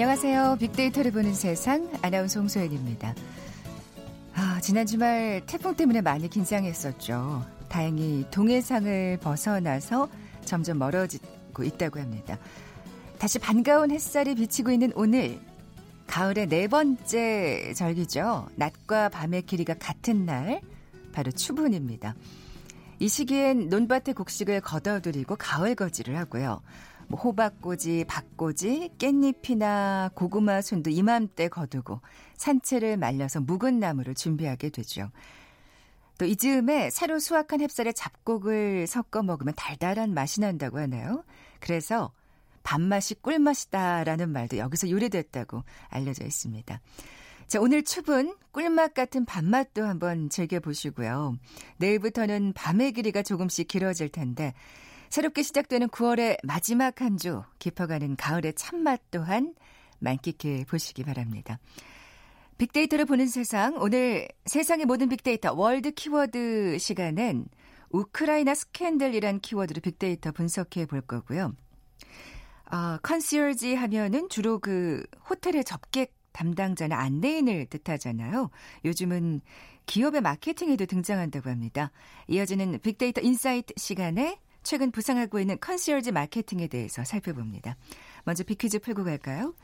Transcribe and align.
안녕하세요. 0.00 0.56
빅데이터를 0.60 1.10
보는 1.10 1.34
세상 1.34 1.92
아나운서 2.00 2.40
홍소연입니다. 2.40 3.14
아, 4.32 4.58
지난 4.62 4.86
주말 4.86 5.42
태풍 5.44 5.74
때문에 5.76 6.00
많이 6.00 6.30
긴장했었죠. 6.30 7.44
다행히 7.68 8.24
동해상을 8.30 9.18
벗어나서 9.18 10.08
점점 10.46 10.78
멀어지고 10.78 11.64
있다고 11.64 12.00
합니다. 12.00 12.38
다시 13.18 13.38
반가운 13.38 13.90
햇살이 13.90 14.34
비치고 14.36 14.70
있는 14.70 14.90
오늘 14.94 15.38
가을의 16.06 16.46
네 16.46 16.66
번째 16.66 17.74
절기죠. 17.74 18.48
낮과 18.56 19.10
밤의 19.10 19.42
길이가 19.42 19.74
같은 19.74 20.24
날 20.24 20.62
바로 21.12 21.30
추분입니다. 21.30 22.14
이 23.00 23.06
시기엔 23.06 23.68
논밭의 23.68 24.14
곡식을 24.14 24.62
걷어들이고 24.62 25.36
가을 25.36 25.74
거지를 25.74 26.16
하고요. 26.16 26.62
뭐 27.10 27.18
호박꼬지, 27.18 28.04
박꼬지, 28.06 28.90
깻잎이나 28.98 30.14
고구마 30.14 30.62
순도 30.62 30.90
이맘때 30.90 31.48
거두고 31.48 32.00
산채를 32.36 32.96
말려서 32.96 33.40
묵은 33.40 33.80
나무를 33.80 34.14
준비하게 34.14 34.70
되죠. 34.70 35.10
또 36.18 36.26
이 36.26 36.36
즈음에 36.36 36.90
새로 36.90 37.18
수확한 37.18 37.60
햅쌀에 37.60 37.92
잡곡을 37.96 38.86
섞어 38.86 39.22
먹으면 39.22 39.54
달달한 39.56 40.14
맛이 40.14 40.40
난다고 40.40 40.78
하나요? 40.78 41.24
그래서 41.58 42.12
밥맛이 42.62 43.16
꿀맛이다라는 43.22 44.28
말도 44.28 44.58
여기서 44.58 44.88
유래됐다고 44.88 45.64
알려져 45.88 46.24
있습니다. 46.24 46.80
자, 47.48 47.60
오늘 47.60 47.82
춥은 47.82 48.36
꿀맛 48.52 48.94
같은 48.94 49.24
밥맛도 49.24 49.84
한번 49.84 50.28
즐겨보시고요. 50.28 51.36
내일부터는 51.78 52.52
밤의 52.52 52.92
길이가 52.92 53.22
조금씩 53.22 53.66
길어질 53.66 54.10
텐데 54.10 54.54
새롭게 55.10 55.42
시작되는 55.42 55.88
9월의 55.88 56.38
마지막 56.44 57.00
한 57.00 57.16
주 57.18 57.42
깊어가는 57.58 58.16
가을의 58.16 58.54
참맛 58.54 59.00
또한 59.10 59.54
만끽해 59.98 60.64
보시기 60.66 61.02
바랍니다. 61.04 61.58
빅데이터를 62.56 63.04
보는 63.04 63.26
세상 63.26 63.76
오늘 63.76 64.28
세상의 64.46 64.86
모든 64.86 65.08
빅데이터 65.08 65.52
월드 65.52 65.90
키워드 65.90 66.78
시간은 66.78 67.46
우크라이나 67.90 68.54
스캔들이란 68.54 69.40
키워드로 69.40 69.80
빅데이터 69.80 70.30
분석해 70.30 70.86
볼 70.86 71.00
거고요. 71.00 71.54
아, 72.66 72.98
컨시어지 73.02 73.74
하면은 73.74 74.28
주로 74.28 74.60
그 74.60 75.04
호텔의 75.28 75.64
접객 75.64 76.14
담당자나 76.32 76.96
안내인을 76.96 77.66
뜻하잖아요. 77.66 78.50
요즘은 78.84 79.40
기업의 79.86 80.20
마케팅에도 80.20 80.86
등장한다고 80.86 81.50
합니다. 81.50 81.90
이어지는 82.28 82.78
빅데이터 82.78 83.20
인사이트 83.20 83.74
시간에 83.76 84.38
최근 84.62 84.90
부상하고 84.90 85.40
있는 85.40 85.58
컨시어지 85.60 86.12
마케팅에 86.12 86.68
대해서 86.68 87.04
살펴봅니다. 87.04 87.76
먼저 88.24 88.44
빅퀴즈 88.44 88.80
풀고 88.80 89.04
갈까요? 89.04 89.54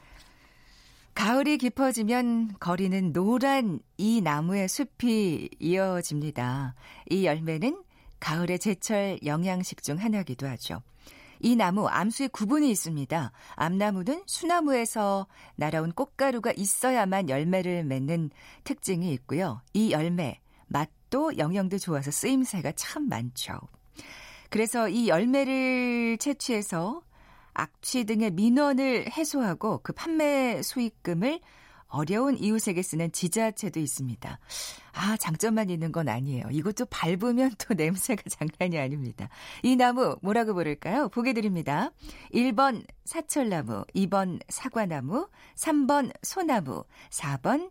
가을이 1.15 1.57
깊어지면 1.57 2.57
거리는 2.61 3.13
노란 3.13 3.81
이 3.97 4.21
나무의 4.21 4.69
숲이 4.69 5.49
이어집니다. 5.59 6.75
이 7.09 7.25
열매는 7.25 7.83
가을의 8.21 8.59
제철 8.59 9.19
영양식 9.25 9.83
중 9.83 9.97
하나이기도 9.97 10.47
하죠. 10.47 10.83
이 11.41 11.57
나무 11.57 11.87
암수의 11.87 12.31
구분이 12.31 12.71
있습니다. 12.71 13.33
암나무는 13.55 14.25
수나무에서 14.27 15.27
날아온 15.56 15.93
꽃가루가 15.93 16.53
있어야만 16.56 17.29
열매를 17.29 17.85
맺는 17.85 18.31
특징이 18.65 19.12
있고요. 19.15 19.61
이 19.73 19.93
열매 19.93 20.41
맛도 20.67 21.37
영양도 21.39 21.79
좋아서 21.79 22.11
쓰임새가 22.11 22.73
참 22.73 23.09
많죠. 23.09 23.59
그래서 24.51 24.89
이 24.89 25.09
열매를 25.09 26.19
채취해서 26.19 27.03
악취 27.55 28.05
등의 28.05 28.33
민원을 28.33 29.11
해소하고 29.11 29.81
그 29.83 29.93
판매 29.93 30.61
수익금을 30.62 31.41
어려운 31.89 32.37
이웃에게 32.37 32.83
쓰는 32.83 33.12
지자체도 33.12 33.81
있습니다. 33.81 34.39
아, 34.93 35.17
장점만 35.17 35.71
있는 35.71 35.93
건 35.93 36.09
아니에요. 36.09 36.49
이것도 36.51 36.87
밟으면 36.87 37.53
또 37.59 37.75
냄새가 37.75 38.23
장난이 38.29 38.79
아닙니다. 38.79 39.29
이 39.62 39.77
나무 39.77 40.17
뭐라고 40.23 40.55
부를까요? 40.55 41.09
보게 41.09 41.33
드립니다. 41.33 41.91
1번 42.35 42.85
사철나무, 43.05 43.85
2번 43.95 44.41
사과나무, 44.49 45.29
3번 45.55 46.12
소나무, 46.23 46.85
4번 47.11 47.71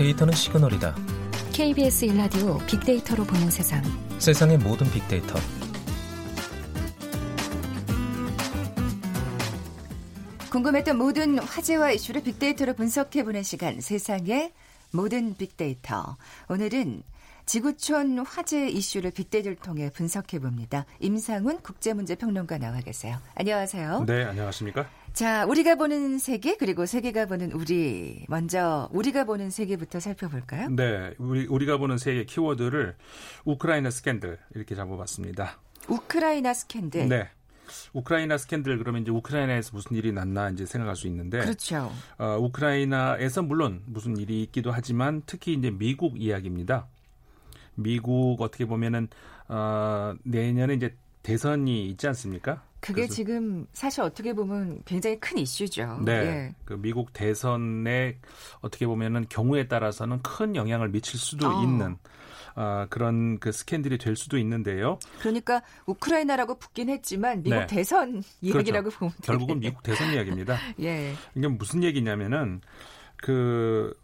데이터는 0.00 0.32
시그널이다. 0.32 0.96
KBS 1.52 2.06
일라디오 2.06 2.56
빅데이터로 2.66 3.22
보는 3.22 3.50
세상. 3.50 3.82
세상의 4.18 4.56
모든 4.56 4.90
빅데이터. 4.90 5.38
궁금했던 10.50 10.96
모든 10.96 11.38
화제와 11.38 11.90
이슈를 11.90 12.22
빅데이터로 12.22 12.72
분석해 12.72 13.24
보는 13.24 13.42
시간, 13.42 13.82
세상의 13.82 14.54
모든 14.90 15.36
빅데이터. 15.36 16.16
오늘은 16.48 17.02
지구촌 17.44 18.20
화제 18.20 18.68
이슈를 18.68 19.10
빅데이터를 19.10 19.56
통해 19.56 19.90
분석해 19.90 20.38
봅니다. 20.38 20.86
임상훈 21.00 21.60
국제문제평론가 21.60 22.56
나와 22.56 22.80
계세요. 22.80 23.18
안녕하세요. 23.34 24.04
네, 24.06 24.24
안녕하십니까? 24.24 24.88
자, 25.12 25.44
우리가 25.44 25.74
보는 25.74 26.18
세계 26.18 26.56
그리고 26.56 26.86
세계가 26.86 27.26
보는 27.26 27.52
우리. 27.52 28.24
먼저 28.28 28.88
우리가 28.92 29.24
보는 29.24 29.50
세계부터 29.50 30.00
살펴볼까요? 30.00 30.68
네, 30.70 31.14
우리 31.18 31.46
우리가 31.46 31.78
보는 31.78 31.98
세계 31.98 32.24
키워드를 32.24 32.96
우크라이나 33.44 33.90
스캔들 33.90 34.38
이렇게 34.54 34.74
잡아봤습니다. 34.74 35.58
우크라이나 35.88 36.54
스캔들. 36.54 37.08
네. 37.08 37.28
우크라이나 37.92 38.36
스캔들 38.38 38.78
그러면 38.78 39.02
이제 39.02 39.10
우크라이나에서 39.10 39.70
무슨 39.74 39.96
일이 39.96 40.12
났나 40.12 40.50
이제 40.50 40.66
생각할 40.66 40.96
수 40.96 41.06
있는데 41.06 41.40
그렇죠. 41.40 41.92
어, 42.18 42.36
우크라이나에서 42.40 43.42
물론 43.42 43.82
무슨 43.86 44.16
일이 44.16 44.42
있기도 44.42 44.72
하지만 44.72 45.22
특히 45.26 45.52
이제 45.54 45.70
미국 45.70 46.20
이야기입니다. 46.20 46.88
미국 47.76 48.40
어떻게 48.40 48.64
보면은 48.64 49.08
어, 49.48 50.14
내년에 50.24 50.74
이제 50.74 50.96
대선이 51.22 51.86
있지 51.90 52.08
않습니까? 52.08 52.62
그게 52.80 53.06
지금 53.06 53.66
사실 53.72 54.02
어떻게 54.02 54.32
보면 54.32 54.82
굉장히 54.84 55.20
큰 55.20 55.38
이슈죠. 55.38 56.00
네. 56.04 56.12
예. 56.12 56.54
그 56.64 56.74
미국 56.74 57.12
대선에 57.12 58.18
어떻게 58.60 58.86
보면은 58.86 59.26
경우에 59.28 59.68
따라서는 59.68 60.22
큰 60.22 60.56
영향을 60.56 60.88
미칠 60.88 61.18
수도 61.18 61.48
어. 61.48 61.62
있는 61.62 61.96
아, 62.54 62.86
그런 62.90 63.38
그 63.38 63.52
스캔들이 63.52 63.98
될 63.98 64.16
수도 64.16 64.38
있는데요. 64.38 64.98
그러니까 65.20 65.62
우크라이나라고 65.86 66.58
붙긴 66.58 66.88
했지만 66.88 67.42
미국 67.42 67.60
네. 67.60 67.66
대선 67.66 68.22
이야기라고 68.40 68.90
보면 68.90 69.12
되겠네요. 69.12 69.26
결국은 69.26 69.60
미국 69.60 69.82
대선 69.82 70.12
이야기입니다. 70.12 70.56
예. 70.80 71.14
이게 71.34 71.48
무슨 71.48 71.82
얘기냐면은 71.82 72.60
그 73.16 73.94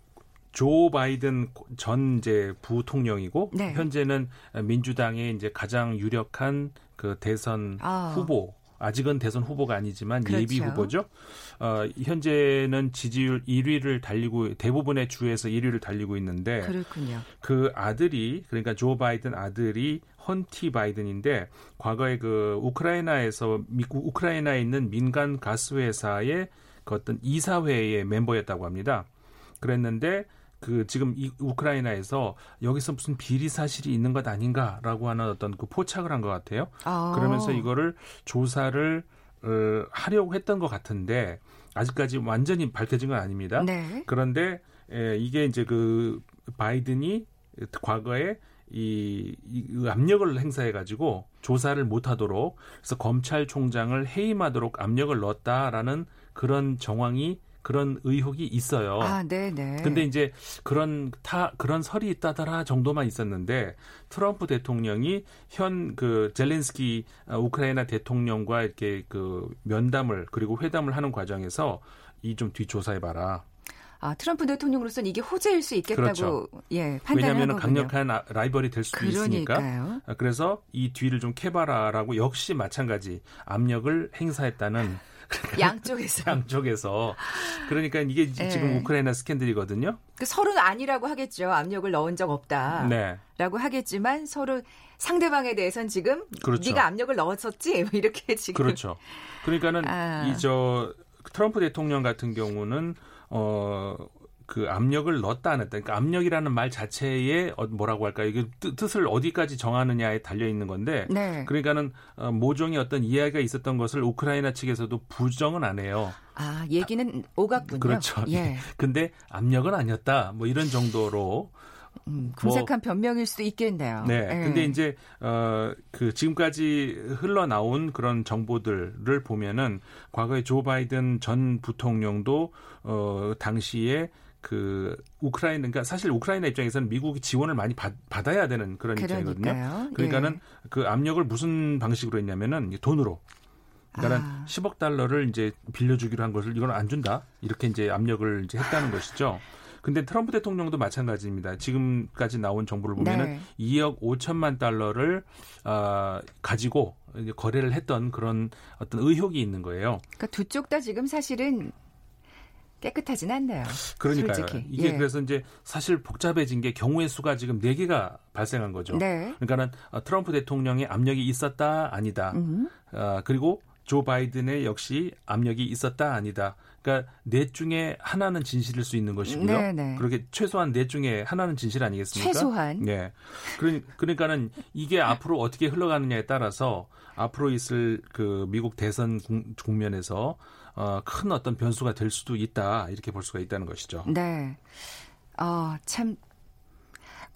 조 0.56 0.90
바이든 0.90 1.50
전 1.76 2.17
이제 2.17 2.55
부통령이고 2.62 3.50
네. 3.52 3.75
현재는 3.75 4.31
민주당의 4.64 5.34
이제 5.34 5.50
가장 5.52 5.99
유력한 5.99 6.73
그 6.96 7.19
대선 7.20 7.76
아. 7.82 8.14
후보 8.14 8.55
아직은 8.78 9.19
대선 9.19 9.43
후보가 9.43 9.75
아니지만 9.75 10.25
그렇죠. 10.25 10.43
예비 10.43 10.61
후보죠. 10.61 11.05
어, 11.58 11.87
현재는 12.02 12.93
지지율 12.93 13.43
1위를 13.44 14.02
달리고 14.02 14.55
대부분의 14.55 15.08
주에서 15.08 15.49
1위를 15.49 15.81
달리고 15.81 16.17
있는데 16.17 16.61
그렇군요. 16.61 17.20
그 17.40 17.70
아들이 17.75 18.44
그러니까 18.49 18.75
조 18.75 18.96
바이든 18.96 19.34
아들이 19.34 20.00
헌티 20.26 20.70
바이든인데 20.73 21.49
과거에 21.78 22.19
그 22.19 22.58
우크라이나에서 22.62 23.62
미국 23.69 24.06
우크라이나에 24.06 24.61
있는 24.61 24.90
민간 24.90 25.38
가스 25.38 25.75
회사의 25.75 26.49
그 26.84 26.94
어떤 26.94 27.19
이사회의 27.23 28.05
멤버였다고 28.05 28.64
합니다. 28.64 29.05
그랬는데 29.61 30.25
그 30.61 30.87
지금 30.87 31.14
이 31.17 31.31
우크라이나에서 31.38 32.35
여기서 32.62 32.93
무슨 32.93 33.17
비리 33.17 33.49
사실이 33.49 33.93
있는 33.93 34.12
것 34.12 34.26
아닌가라고 34.26 35.08
하는 35.08 35.26
어떤 35.29 35.56
그 35.56 35.67
포착을 35.67 36.11
한 36.12 36.20
것 36.20 36.29
같아요. 36.29 36.69
아. 36.85 37.12
그러면서 37.14 37.53
이거를 37.53 37.94
조사를 38.25 39.05
어, 39.43 39.49
하려고 39.91 40.35
했던 40.35 40.58
것 40.58 40.67
같은데 40.67 41.38
아직까지 41.75 42.19
완전히 42.19 42.73
밝혀진 42.73 43.11
건 43.11 43.19
아닙니다. 43.19 43.62
네. 43.62 44.03
그런데 44.06 44.61
에, 44.91 45.17
이게 45.19 45.44
이제 45.44 45.64
그 45.64 46.20
바이든이 46.56 47.26
과거에 47.82 48.38
이, 48.70 49.37
이 49.44 49.87
압력을 49.88 50.38
행사해 50.41 50.73
가지고 50.73 51.29
조사를 51.43 51.82
못 51.85 52.09
하도록 52.09 52.56
그래서 52.79 52.97
검찰총장을 52.97 54.06
해임하도록 54.09 54.81
압력을 54.81 55.17
넣었다라는 55.20 56.06
그런 56.32 56.79
정황이 56.79 57.38
그런 57.66 57.98
의혹이 58.04 58.46
있어요. 58.46 59.00
아, 59.02 59.24
네, 59.24 59.50
네. 59.52 59.80
근데 59.82 60.04
이제 60.04 60.30
그런 60.62 61.10
타 61.22 61.50
그런 61.56 61.82
설이 61.82 62.08
있다더라 62.10 62.62
정도만 62.62 63.08
있었는데 63.08 63.74
트럼프 64.08 64.46
대통령이 64.46 65.24
현 65.50 65.96
그 65.96 66.30
젤렌스키 66.34 67.04
어, 67.26 67.38
우크라이나 67.40 67.84
대통령과 67.88 68.62
이렇게 68.62 69.04
그 69.08 69.48
면담을 69.64 70.26
그리고 70.30 70.56
회담을 70.60 70.94
하는 70.96 71.10
과정에서 71.10 71.80
이좀 72.22 72.52
뒷조사해 72.52 73.00
봐라. 73.00 73.42
아, 73.98 74.14
트럼프 74.14 74.46
대통령으로서는 74.46 75.10
이게 75.10 75.20
호재일 75.20 75.60
수 75.60 75.74
있겠다고 75.74 76.02
그렇죠. 76.02 76.46
예, 76.70 77.00
판단을 77.02 77.34
왜냐하면. 77.34 77.56
강력한 77.56 78.10
아- 78.12 78.22
라이벌이 78.28 78.70
될 78.70 78.84
수도 78.84 79.04
있으니까. 79.06 79.56
그러니까요. 79.56 80.00
아, 80.06 80.14
그래서 80.14 80.62
이 80.70 80.92
뒤를 80.92 81.18
좀 81.18 81.32
캐봐라라고 81.34 82.14
역시 82.16 82.54
마찬가지 82.54 83.20
압력을 83.44 84.10
행사했다는 84.20 84.96
양쪽에서 85.58 86.25
양쪽에서 86.31 87.14
그러니까 87.69 88.00
이게 88.00 88.31
지- 88.32 88.43
네. 88.43 88.49
지금 88.49 88.76
우크라이나 88.78 89.12
스캔들이거든요. 89.12 89.99
그 90.19 90.25
서로는 90.26 90.58
아니라고 90.58 91.06
하겠죠. 91.06 91.50
압력을 91.50 91.90
넣은 91.90 92.17
적 92.17 92.31
없다라고 92.31 92.88
네. 92.88 93.19
하겠지만 93.38 94.26
서로 94.26 94.62
상대방에 94.99 95.55
대해서는 95.55 95.88
지금 95.88 96.25
그렇죠. 96.43 96.70
네가 96.70 96.87
압력을 96.87 97.14
넣었었지 97.14 97.82
뭐 97.82 97.90
이렇게 97.93 98.34
지금 98.37 98.64
그렇죠. 98.64 98.96
그러니까는 99.44 99.87
아. 99.87 100.26
이저 100.28 100.94
트럼프 101.32 101.61
대통령 101.61 102.02
같은 102.02 102.34
경우는 102.34 102.94
어. 103.28 103.96
그 104.46 104.69
압력을 104.69 105.20
넣었다 105.20 105.50
안 105.50 105.60
했다. 105.60 105.70
그러니까 105.70 105.96
압력이라는 105.96 106.52
말 106.52 106.70
자체에 106.70 107.52
어, 107.56 107.66
뭐라고 107.66 108.06
할까요? 108.06 108.28
이게 108.28 108.46
뜻- 108.60 108.76
뜻을 108.76 109.06
어디까지 109.08 109.56
정하느냐에 109.58 110.22
달려 110.22 110.46
있는 110.46 110.66
건데. 110.69 111.06
네. 111.10 111.44
그러니까는 111.46 111.93
어, 112.16 112.31
모종의 112.31 112.78
어떤 112.78 113.02
이야기가 113.04 113.40
있었던 113.40 113.76
것을 113.76 114.02
우크라이나 114.02 114.52
측에서도 114.52 115.00
부정은 115.08 115.64
안 115.64 115.78
해요. 115.81 116.12
아 116.37 116.64
얘기는 116.70 117.25
오갔군요. 117.34 117.81
그렇죠. 117.81 118.25
예. 118.28 118.56
근데 118.76 119.10
압력은 119.31 119.75
아니었다. 119.75 120.32
뭐 120.37 120.46
이런 120.46 120.66
정도로 120.69 121.50
음, 122.08 122.31
궁색한 122.37 122.82
변명일 122.82 123.26
수도 123.26 123.42
있겠네요. 123.42 124.04
네. 124.06 124.28
예. 124.31 124.44
근데 124.44 124.64
이제 124.64 124.94
어 125.20 125.75
그 125.90 126.12
지금까지 126.12 126.94
흘러나온 127.20 127.90
그런 127.92 128.22
정보들을 128.22 129.22
보면은 129.25 129.81
과거에 130.12 130.44
조 130.44 130.62
바이든 130.62 131.20
전 131.20 131.60
부통령도 131.62 132.52
어 132.82 133.32
당시에 133.38 134.10
그 134.41 134.97
우크라이나 135.21 135.59
그러니까 135.62 135.85
사실 135.85 136.11
우크라이나 136.11 136.47
입장에서는 136.49 136.88
미국이 136.88 137.21
지원을 137.21 137.55
많이 137.55 137.75
받, 137.75 137.94
받아야 138.09 138.47
되는 138.49 138.79
그런 138.79 138.99
입장이거든요. 138.99 139.43
그러니까요. 139.43 139.91
그러니까는 139.94 140.35
예. 140.35 140.69
그 140.71 140.87
압력을 140.87 141.23
무슨 141.25 141.79
방식으로 141.79 142.19
했냐면은 142.19 142.71
돈으로 142.81 143.21
그러니까 143.93 144.27
아. 144.27 144.44
10억 144.47 144.79
달러를 144.79 145.29
이제 145.29 145.53
빌려주기로 145.73 146.23
한 146.23 146.33
것을 146.33 146.56
이건 146.56 146.71
안 146.71 146.88
준다 146.88 147.23
이렇게 147.41 147.67
이제 147.67 147.91
압력을 147.91 148.43
이제 148.44 148.59
했다는 148.59 148.91
것이죠. 148.91 149.41
근데 149.83 150.05
트럼프 150.05 150.33
대통령도 150.33 150.79
마찬가지입니다. 150.79 151.56
지금까지 151.59 152.38
나온 152.38 152.67
정보를 152.67 152.97
보면은 152.97 153.25
네. 153.25 153.41
2억 153.61 154.00
5천만 154.00 154.59
달러를 154.59 155.23
어, 155.65 156.21
가지고 156.43 156.97
거래를 157.37 157.73
했던 157.73 158.11
그런 158.11 158.50
어떤 158.79 159.00
의혹이 159.03 159.41
있는 159.41 159.62
거예요. 159.62 160.00
그러니까 160.17 160.27
두 160.29 160.44
쪽 160.44 160.69
다 160.69 160.81
지금 160.81 161.06
사실은 161.06 161.71
깨끗하진 162.87 163.31
않네요. 163.31 163.65
그러니까요. 163.99 164.35
솔직히. 164.35 164.65
이게 164.71 164.88
예. 164.88 164.97
그래서 164.97 165.21
이제 165.21 165.43
사실 165.65 166.03
복잡해진 166.03 166.61
게 166.61 166.73
경우의 166.73 167.09
수가 167.09 167.37
지금 167.37 167.61
4개가 167.61 168.19
발생한 168.33 168.73
거죠. 168.73 168.97
네. 168.97 169.35
그러니까는 169.38 169.71
어, 169.91 170.05
트럼프 170.05 170.33
대통령의 170.33 170.87
압력이 170.87 171.27
있었다 171.27 171.94
아니다. 171.94 172.33
음. 172.37 172.69
어, 172.93 173.21
그리고 173.25 173.61
조 173.87 174.03
바이든의 174.05 174.65
역시 174.67 175.12
압력이 175.25 175.65
있었다 175.65 176.12
아니다. 176.15 176.56
그러니까 176.83 177.11
넷 177.23 177.55
중에 177.55 177.97
하나는 178.00 178.44
진실일 178.44 178.85
수 178.85 178.97
있는 178.97 179.15
것이고요. 179.15 179.47
네, 179.47 179.73
네. 179.73 179.97
그렇게 179.97 180.27
최소한 180.31 180.73
넷 180.73 180.88
중에 180.88 181.23
하나는 181.23 181.56
진실 181.56 181.83
아니겠습니까? 181.83 182.33
최소한. 182.33 182.87
예. 182.88 183.12
그러니, 183.59 183.83
그러니까는 183.97 184.50
이게 184.75 185.00
앞으로 185.00 185.41
어떻게 185.41 185.67
흘러가느냐에 185.67 186.27
따라서 186.27 186.88
앞으로 187.15 187.50
있을 187.50 188.03
그 188.12 188.47
미국 188.50 188.77
대선 188.77 189.19
국- 189.21 189.56
국면에서 189.65 190.37
어, 190.75 191.00
큰 191.05 191.33
어떤 191.33 191.56
변수가 191.56 191.94
될 191.94 192.11
수도 192.11 192.37
있다 192.37 192.88
이렇게 192.91 193.11
볼 193.11 193.23
수가 193.23 193.38
있다는 193.38 193.67
것이죠. 193.67 194.05
네. 194.06 194.56
어, 195.41 195.77
참 195.87 196.17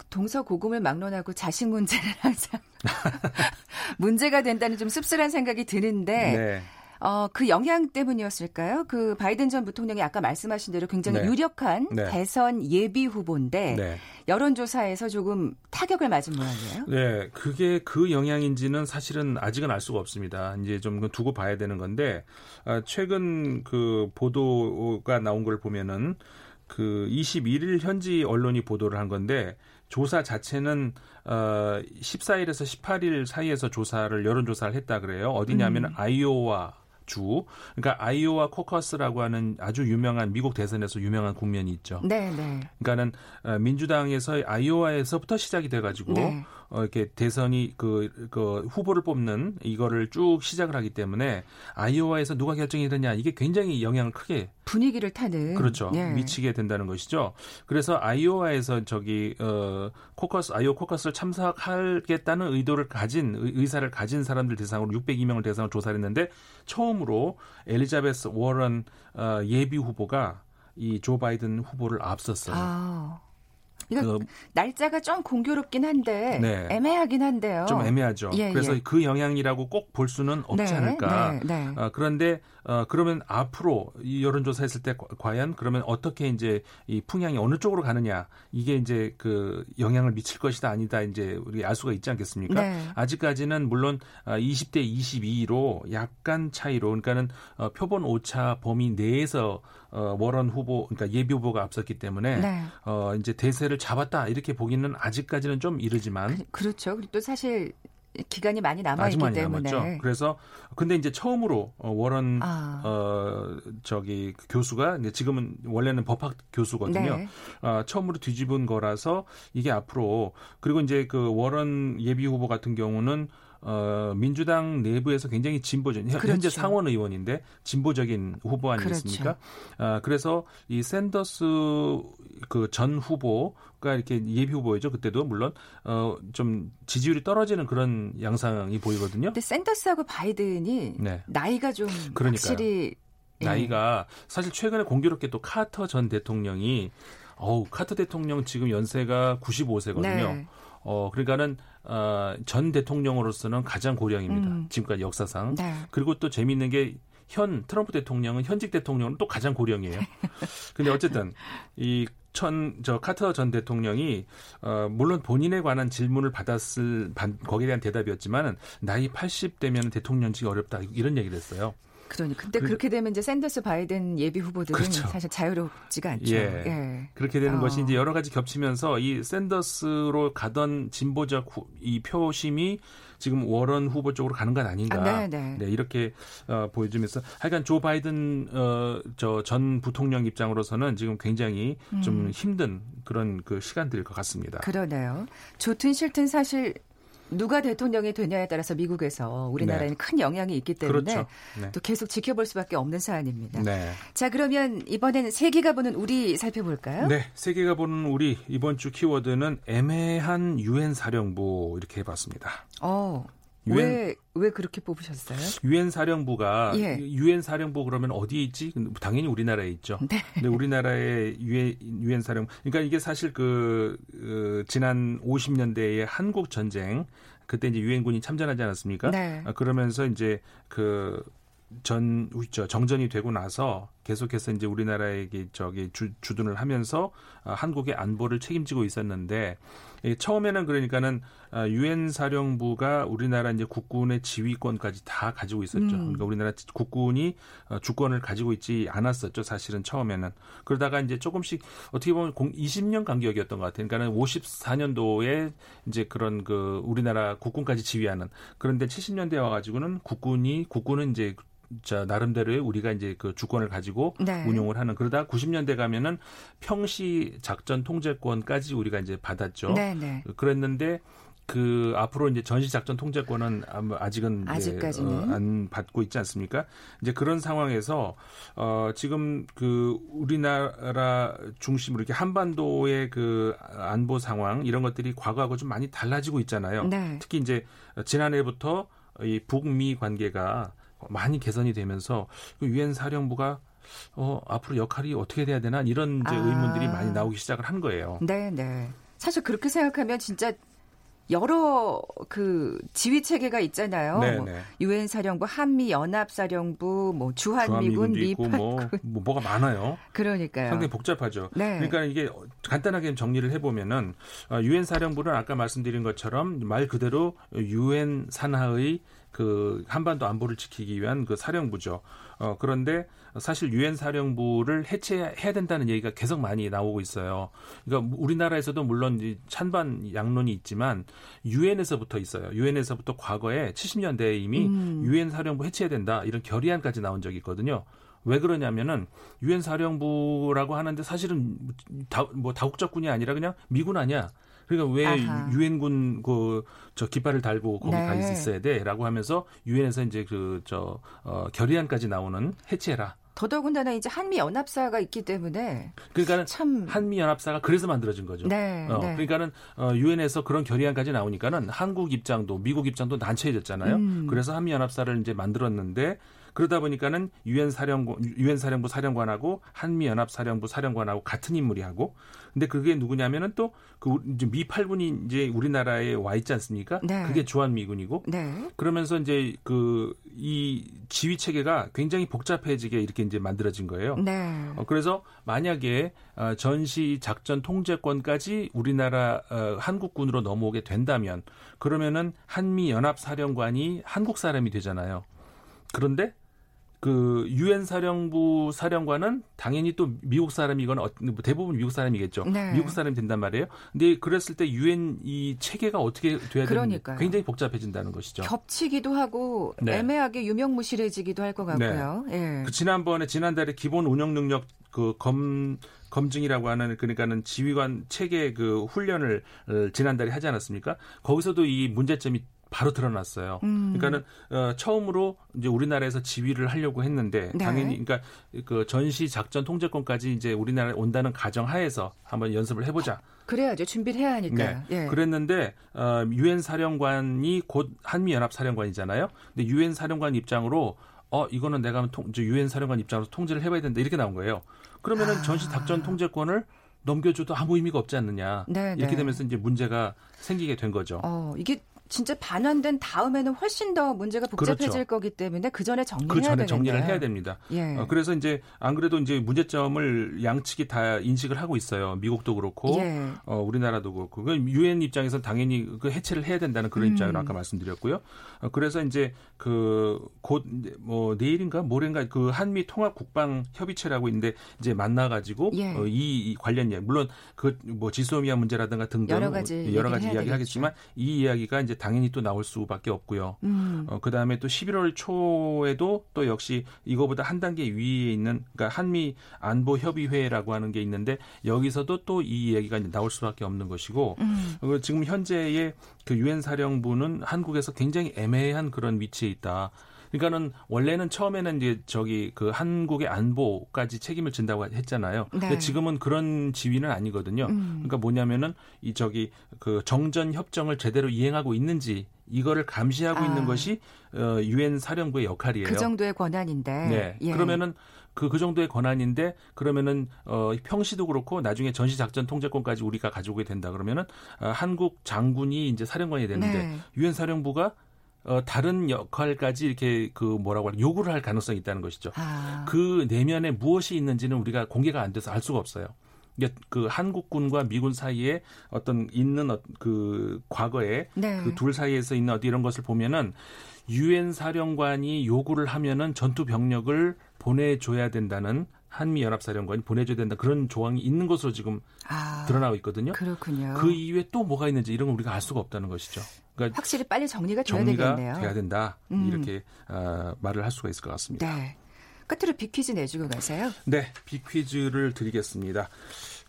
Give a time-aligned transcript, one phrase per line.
[0.09, 2.59] 동서 고금을 막론하고 자식 문제는 항상
[3.97, 6.61] 문제가 된다는 좀 씁쓸한 생각이 드는데 네.
[7.03, 8.85] 어, 그 영향 때문이었을까요?
[8.87, 11.25] 그 바이든 전 부통령이 아까 말씀하신 대로 굉장히 네.
[11.25, 12.07] 유력한 네.
[12.11, 13.97] 대선 예비 후보인데 네.
[14.27, 16.85] 여론조사에서 조금 타격을 맞은 모양이에요.
[16.87, 20.55] 네, 그게 그 영향인지는 사실은 아직은 알 수가 없습니다.
[20.61, 22.23] 이제 좀 두고 봐야 되는 건데
[22.65, 26.15] 아, 최근 그 보도가 나온 걸 보면은
[26.67, 29.57] 그 21일 현지 언론이 보도를 한 건데
[29.91, 30.93] 조사 자체는
[31.25, 35.29] 어 14일에서 18일 사이에서 조사를 여론 조사를 했다 그래요.
[35.31, 36.73] 어디냐면 은 아이오와
[37.05, 37.43] 주
[37.75, 41.99] 그러니까 아이오와 코커스라고 하는 아주 유명한 미국 대선에서 유명한 국면이 있죠.
[42.03, 42.61] 네, 네.
[42.79, 43.11] 그러니까는
[43.43, 46.45] 어, 민주당에서 아이오와에서부터 시작이 돼 가지고 네.
[46.73, 51.43] 어, 이렇게 대선이 그, 그 후보를 뽑는 이거를 쭉 시작을 하기 때문에
[51.75, 56.05] 아이오와에서 누가 결정이 되냐 이게 굉장히 영향을 크게 분위기를 타는 그렇죠 예.
[56.11, 57.33] 미치게 된다는 것이죠.
[57.65, 64.91] 그래서 아이오와에서 저기 어 코커스 아이오 코커스를 참석하겠다는 의도를 가진 의- 의사를 가진 사람들 대상으로
[65.01, 66.29] 602명을 대상으로 조사를 했는데
[66.65, 67.37] 처음으로
[67.67, 70.41] 엘리자베스 워런 어, 예비 후보가
[70.77, 72.55] 이 조 바이든 후보를 앞섰어요.
[72.57, 73.19] 아.
[73.91, 76.67] 이거 그 날짜가 좀 공교롭긴 한데 네.
[76.71, 77.65] 애매하긴 한데요.
[77.67, 78.31] 좀 애매하죠.
[78.35, 78.79] 예, 그래서 예.
[78.83, 81.31] 그 영향이라고 꼭 볼 수는 없지 네, 않을까.
[81.33, 81.73] 네, 네.
[81.75, 87.01] 어, 그런데 어, 그러면 앞으로 이 여론조사 했을 때 과- 과연 그러면 어떻게 이제 이
[87.01, 91.91] 풍향이 어느 쪽으로 가느냐 이게 이제 그 영향을 미칠 것이다 아니다 이제 우리 알 수가
[91.91, 92.61] 있지 않겠습니까?
[92.61, 92.81] 네.
[92.95, 100.49] 아직까지는 물론 아, 20대 22로 약간 차이로 그러니까는 어, 표본 오차 범위 내에서 어, 워런
[100.49, 102.63] 후보 그러니까 예비 후보가 앞섰기 때문에 네.
[102.85, 106.95] 어, 이제 대세를 잡았다 이렇게 보기는 아직까지는 좀 이르지만 그, 그렇죠.
[106.95, 107.73] 그리고 또 사실
[108.29, 110.01] 기간이 많이 남아 있기 많이 때문에 남았죠.
[110.01, 110.37] 그래서
[110.75, 112.81] 근데 이제 처음으로 어, 워런 아.
[112.83, 117.17] 어 저기 그 교수가 지금은 원래는 법학 교수거든요.
[117.17, 117.27] 네.
[117.61, 123.29] 어, 처음으로 뒤집은 거라서 이게 앞으로 그리고 이제 그 워런 예비 후보 같은 경우는
[123.63, 126.49] 어, 민주당 내부에서 굉장히 진보적, 현- 현재 그렇죠.
[126.49, 129.23] 상원 의원인데 진보적인 후보 아니겠습니까?
[129.23, 129.39] 그렇죠.
[129.77, 131.45] 아, 그래서 이 샌더스
[132.49, 134.89] 그 전 후보가 이렇게 예비 후보이죠.
[134.91, 135.53] 그때도 물론
[135.83, 139.27] 어, 좀 지지율이 떨어지는 그런 양상이 보이거든요.
[139.27, 141.21] 근데 샌더스하고 바이든이 네.
[141.27, 142.51] 나이가 좀 그러니까요.
[142.51, 142.95] 확실히
[143.41, 143.45] 예.
[143.45, 146.91] 나이가 사실 최근에 공교롭게 또 카터 전 대통령이
[147.35, 150.01] 어우, 카터 대통령 지금 연세가 95세거든요.
[150.01, 150.47] 네.
[150.83, 154.47] 어, 그러니까는 어, 전 대통령으로서는 가장 고령입니다.
[154.47, 154.67] 음.
[154.69, 155.55] 지금까지 역사상.
[155.55, 155.73] 네.
[155.91, 156.95] 그리고 또 재미있는 게
[157.31, 159.97] 현 트럼프 대통령은 현직 대통령은 또 가장 고령이에요.
[160.75, 161.31] 근데 어쨌든
[161.77, 164.25] 이 천저 카터 전 대통령이
[164.61, 171.17] 어 물론 본인에 관한 질문을 받았을 반- 거기에 대한 대답이었지만은 나이 80대면 대통령직이 어렵다 이런
[171.17, 171.73] 얘기를 했어요.
[172.11, 175.07] 그러니 근데 그- 그렇게 되면 이제 샌더스 바이든 예비 후보들은 그렇죠.
[175.07, 176.35] 사실 자유롭지가 않죠.
[176.35, 176.63] 예.
[176.65, 177.09] 예.
[177.13, 177.61] 그렇게 되는 어.
[177.61, 182.79] 것이 이제 여러 가지 겹치면서 이 샌더스로 가던 진보적 후- 이 표심이
[183.17, 184.97] 지금 워런 후보 쪽으로 가는 건 아닌가.
[185.01, 185.69] 아, 네, 네.
[185.69, 186.11] 이렇게
[186.47, 193.41] 어, 보여주면서 하여간 조 바이든 어, 저 전 부통령 입장으로서는 지금 굉장히 좀 힘든 그런
[193.43, 194.57] 그 시간들일 것 같습니다.
[194.57, 194.61] 음.
[194.63, 195.25] 그러네요.
[195.59, 196.73] 좋든 싫든 사실
[197.31, 201.13] 누가 대통령이 되냐에 따라서 미국에서 우리나라에는 큰 영향이 있기 때문에 네.
[201.13, 201.29] 그렇죠.
[201.59, 201.71] 네.
[201.71, 203.63] 또 계속 지켜볼 수밖에 없는 사안입니다.
[203.63, 203.91] 네.
[204.13, 207.07] 자, 그러면 이번에는 세계가 보는 우리 살펴볼까요?
[207.07, 212.49] 네, 세계가 보는 우리 이번 주 키워드는 애매한 유엔 사령부 이렇게 해봤습니다.
[212.81, 213.25] 어.
[213.67, 215.37] 유엔- 왜, 왜 그렇게 뽑으셨어요?
[215.63, 216.97] 유엔 사령부가 예.
[216.99, 218.73] 유엔 사령부 그러면 어디에 있지?
[218.99, 219.99] 당연히 우리나라에 있죠.
[220.09, 220.21] 네.
[220.33, 227.05] 근데 우리나라의 유엔 유엔 사령부 그러니까 이게 사실 그 어, 지난 50년대의 한국 전쟁
[227.45, 229.11] 그때 이제 유엔군이 참전하지 않았습니까?
[229.11, 229.41] 네.
[229.45, 231.23] 아, 그러면서 이제 그
[231.83, 237.11] 전, 저 정전이 되고 나서 계속해서 이제 우리나라에게 저기 주, 주둔을 하면서
[237.43, 239.57] 아, 한국의 안보를 책임지고 있었는데 이
[240.17, 245.83] 처음에는 그러니까는 아, 유엔 사령부가 우리나라 이제 국군의 지휘권까지 다 가지고 있었죠.
[245.83, 245.99] 음.
[245.99, 247.35] 그러니까 우리나라 국군이
[247.67, 249.43] 어, 주권을 가지고 있지 않았었죠.
[249.43, 250.31] 사실은 처음에는
[250.63, 253.87] 그러다가 이제 조금씩 어떻게 보면 공, 20년 간격이었던 것 같아요.
[253.87, 255.51] 그러니까는 54년도에
[255.87, 261.35] 이제 그런 그 우리나라 국군까지 지휘하는 그런데 70년대 와가지고는 국군이 국군은 이제
[261.83, 264.45] 자 나름대로의 우리가 이제 그 주권을 가지고 네.
[264.45, 266.17] 운용을 하는 그러다 90년대 가면은
[266.59, 269.73] 평시 작전 통제권까지 우리가 이제 받았죠.
[269.73, 270.23] 네, 네.
[270.35, 270.99] 그랬는데
[271.51, 275.11] 그 앞으로 이제 전시 작전 통제권은 아마 아직은 이제 아직까지는.
[275.11, 276.65] 어, 안 받고 있지 않습니까?
[277.01, 278.15] 이제 그런 상황에서
[278.55, 285.91] 어 지금 그 우리나라 중심으로 이렇게 한반도의 그 안보 상황 이런 것들이 과거하고 좀 많이
[285.91, 286.85] 달라지고 있잖아요.
[286.85, 287.17] 네.
[287.19, 287.65] 특히 이제
[288.05, 288.87] 지난해부터
[289.23, 290.71] 이 북미 관계가
[291.09, 292.27] 많이 개선이 되면서
[292.59, 293.59] 그 유엔 사령부가
[294.15, 296.39] 어 앞으로 역할이 어떻게 돼야 되나 이런 이제 아.
[296.39, 298.19] 의문들이 많이 나오기 시작을 한 거예요.
[298.21, 298.89] 네, 네.
[299.17, 300.53] 사실 그렇게 생각하면 진짜
[301.31, 304.19] 여러 그 지휘 체계가 있잖아요.
[304.19, 304.61] 네, 뭐 네.
[304.81, 308.57] 유엔 사령부, 한미 연합 사령부, 뭐 주한미군, 미팔군.
[308.57, 309.97] 뭐, 뭐 뭐가 많아요.
[310.11, 310.69] 그러니까요.
[310.69, 311.49] 상당히 복잡하죠.
[311.55, 311.75] 네.
[311.75, 312.29] 그러니까 이게
[312.63, 314.13] 간단하게 정리를 해보면은
[314.49, 318.99] 어, 유엔 사령부는 아까 말씀드린 것처럼 말 그대로 유엔 산하의
[319.31, 322.01] 그 한반도 안보를 지키기 위한 그 사령부죠.
[322.39, 323.07] 어, 그런데
[323.39, 327.49] 사실 유엔 사령부를 해체해야 된다는 얘기가 계속 많이 나오고 있어요.
[327.85, 331.05] 그러니까 우리나라에서도 물론 이 찬반 양론이 있지만
[331.45, 332.51] 유엔에서부터 있어요.
[332.51, 335.03] 유엔에서부터 과거에 70년대에 이미 음.
[335.05, 337.85] 유엔 사령부 해체해야 된다 이런 결의안까지 나온 적이 있거든요.
[338.23, 339.07] 왜 그러냐면은
[339.41, 341.57] 유엔 사령부라고 하는데 사실은
[342.09, 344.29] 다, 뭐 다국적군이 아니라 그냥 미군 아니야.
[344.77, 345.51] 그러니까 왜.
[345.53, 346.63] 유엔군 그
[346.95, 348.05] 저 깃발을 달고 거기 네.
[348.05, 353.15] 가 있어야 돼라고 하면서 유엔에서 이제 그 저 어, 결의안까지 나오는 해체해라.
[353.33, 358.47] 더더군다나 이제 한미 연합사가 있기 때문에 그러니까는 참 한미 연합사가 그래서 만들어진 거죠.
[358.47, 359.13] 네, 어, 네.
[359.13, 363.95] 그러니까는 어, 유엔에서 그런 결의안까지 나오니까는 한국 입장도 미국 입장도 난처해졌잖아요.
[363.95, 364.27] 음.
[364.29, 366.19] 그래서 한미 연합사를 이제 만들었는데
[366.53, 372.15] 그러다 보니까는 유엔 사령부 유엔 사령부 사령관하고 한미 연합 사령부 사령관하고 같은 인물이 하고
[372.53, 374.17] 근데 그게 누구냐면은 또 그
[374.49, 376.99] 미 8군이 이제 우리나라에 와 있지 않습니까?
[377.03, 377.23] 네.
[377.27, 378.67] 그게 주한 미군이고 네.
[378.75, 384.15] 그러면서 이제 그 이 지휘 체계가 굉장히 복잡해지게 이렇게 이제 만들어진 거예요.
[384.15, 384.69] 네.
[384.75, 391.43] 어, 그래서 만약에 어, 전시 작전 통제권까지 우리나라 어, 한국군으로 넘어오게 된다면
[391.79, 395.23] 그러면은 한미 연합 사령관이 한국 사람이 되잖아요.
[395.93, 396.33] 그런데
[397.01, 401.09] 그 유엔 사령부 사령관은 당연히 또 미국 사람이거나 어,
[401.43, 402.45] 대부분 미국 사람이겠죠.
[402.45, 402.73] 네.
[402.73, 403.65] 미국 사람이 된단 말이에요.
[403.91, 407.17] 근데 그랬을 때 유엔 이 체계가 어떻게 돼야 되는 그러니까요.
[407.17, 408.43] 굉장히 복잡해진다는 것이죠.
[408.43, 409.97] 겹치기도 하고 네.
[409.97, 412.23] 애매하게 유명무실해지기도 할 것 같고요.
[412.29, 412.63] 예.
[412.65, 415.79] 그 지난번에 지난달에 기본 운영 능력 그 검
[416.11, 420.97] 검증이라고 하는 그러니까는 지휘관 체계 그 훈련을 어, 지난달에 하지 않았습니까?
[421.23, 423.59] 거기서도 이 문제점이 바로 드러났어요.
[423.63, 423.93] 음.
[423.97, 427.63] 그러니까는 어, 처음으로 이제 우리나라에서 지휘를 하려고 했는데 네.
[427.63, 428.27] 당연히 그러니까
[428.65, 433.19] 그 전시 작전 통제권까지 이제 우리나라에 온다는 가정 하에서 한번 연습을 해보자.
[433.45, 433.83] 그래야죠.
[433.83, 434.83] 준비를 해야 하니까요.
[434.89, 434.99] 예.
[435.01, 435.07] 네.
[435.07, 439.27] 그랬는데 어, 유엔 사령관이 곧 한미 연합 사령관이잖아요.
[439.53, 440.95] 근데 유엔 사령관 입장으로
[441.29, 444.61] 어 이거는 내가 통, 유엔 사령관 입장으로 통제를 해봐야 된다 이렇게 나온 거예요.
[445.01, 445.41] 그러면은 아.
[445.41, 446.65] 전시 작전 통제권을
[447.03, 448.65] 넘겨줘도 아무 의미가 없지 않느냐.
[448.67, 449.17] 네, 이렇게 네.
[449.17, 451.19] 되면서 이제 문제가 생기게 된 거죠.
[451.23, 451.81] 어, 이게
[452.11, 455.05] 진짜 반환된 다음에는 훨씬 더 문제가 복잡해질 그렇죠.
[455.07, 456.67] 거기 때문에 그 전에 정리해야 그 전에 되겠네요.
[456.67, 457.57] 정리를 해야 됩니다.
[457.71, 457.95] 예.
[457.95, 462.17] 어, 그래서 이제 안 그래도 이제 문제점을 양측이 다 인식을 하고 있어요.
[462.17, 463.29] 미국도 그렇고 예.
[463.45, 467.11] 어, 우리나라도 그렇고 그 유엔 입장에서 당연히 그 해체를 해야 된다는 그런 음.
[467.13, 468.19] 입장을 아까 말씀드렸고요.
[468.59, 470.63] 어, 그래서 이제 그 곧
[470.99, 475.93] 뭐 내일인가 모레인가 그 한미 통합 국방 협의체라고 있는데 이제 만나 가지고 예.
[475.95, 480.25] 어, 이, 이 관련 이야기 물론 그 뭐 지소미아 문제라든가 등등 여러 가지 여러 가지
[480.25, 480.53] 해야 이야기 되겠죠.
[480.53, 483.57] 하겠지만 이 이야기가 이제 당연히 또 나올 수밖에 없고요.
[483.63, 484.05] 음.
[484.09, 489.35] 어, 그 다음에 또 11월 초에도 또 역시 이거보다 한 단계 위에 있는, 그러니까 한미
[489.59, 494.77] 안보 협의회라고 하는 게 있는데 여기서도 또 이 얘기가 나올 수밖에 없는 것이고, 음.
[494.81, 495.93] 어, 지금 현재의
[496.25, 499.91] 그 유엔 사령부는 한국에서 굉장히 애매한 그런 위치에 있다.
[500.31, 505.47] 그러니까는 원래는 처음에는 이제 저기 그 한국의 안보까지 책임을 진다고 했잖아요.
[505.53, 505.59] 네.
[505.59, 507.67] 근데 지금은 그런 지위는 아니거든요.
[507.67, 507.89] 음.
[508.03, 513.45] 그러니까 뭐냐면은 이 저기 그 정전 협정을 제대로 이행하고 있는지 이거를 감시하고 아.
[513.45, 513.99] 있는 것이
[514.33, 515.87] 어 유엔 사령부의 역할이에요.
[515.87, 516.91] 그 정도의 권한인데.
[516.91, 517.37] 네.
[517.41, 517.51] 예.
[517.51, 517.93] 그러면은
[518.33, 523.91] 그, 그 정도의 권한인데 그러면은 어 평시도 그렇고 나중에 전시 작전 통제권까지 우리가 가져오게 된다
[523.91, 524.23] 그러면은
[524.59, 526.97] 어, 한국 장군이 이제 사령관이 되는데 네.
[527.17, 527.93] 유엔 사령부가
[528.43, 532.31] 어 다른 역할까지 이렇게 그 뭐라고 할 요구를 할 가능성이 있다는 것이죠.
[532.35, 532.85] 아.
[532.87, 536.07] 그 내면에 무엇이 있는지는 우리가 공개가 안 돼서 알 수가 없어요.
[536.57, 541.61] 이게 그 한국군과 미군 사이에 어떤 있는 어- 그 과거에 네.
[541.63, 543.53] 그둘 사이에서 있는 어디 이런 것을 보면은
[544.09, 551.21] 유엔 사령관이 요구를 하면은 전투 병력을 보내줘야 된다는 한미 연합 사령관이 보내줘야 된다 그런 조항이
[551.21, 552.65] 있는 것으로 지금 아.
[552.67, 553.33] 드러나고 있거든요.
[553.33, 553.93] 그렇군요.
[553.97, 556.41] 그 이후에 또 뭐가 있는지 이런 건 우리가 알 수가 없다는 것이죠.
[556.85, 558.55] 그러니까 확실히 빨리 정리가 정리가 되겠네요.
[558.59, 559.47] 돼야 된다 음.
[559.47, 561.65] 이렇게 아, 말을 할 수가 있을 것 같습니다.
[561.75, 561.95] 네.
[562.47, 563.91] 끝으로 빅퀴즈 내주고 가세요.
[564.05, 566.09] 네, 빅퀴즈를 드리겠습니다.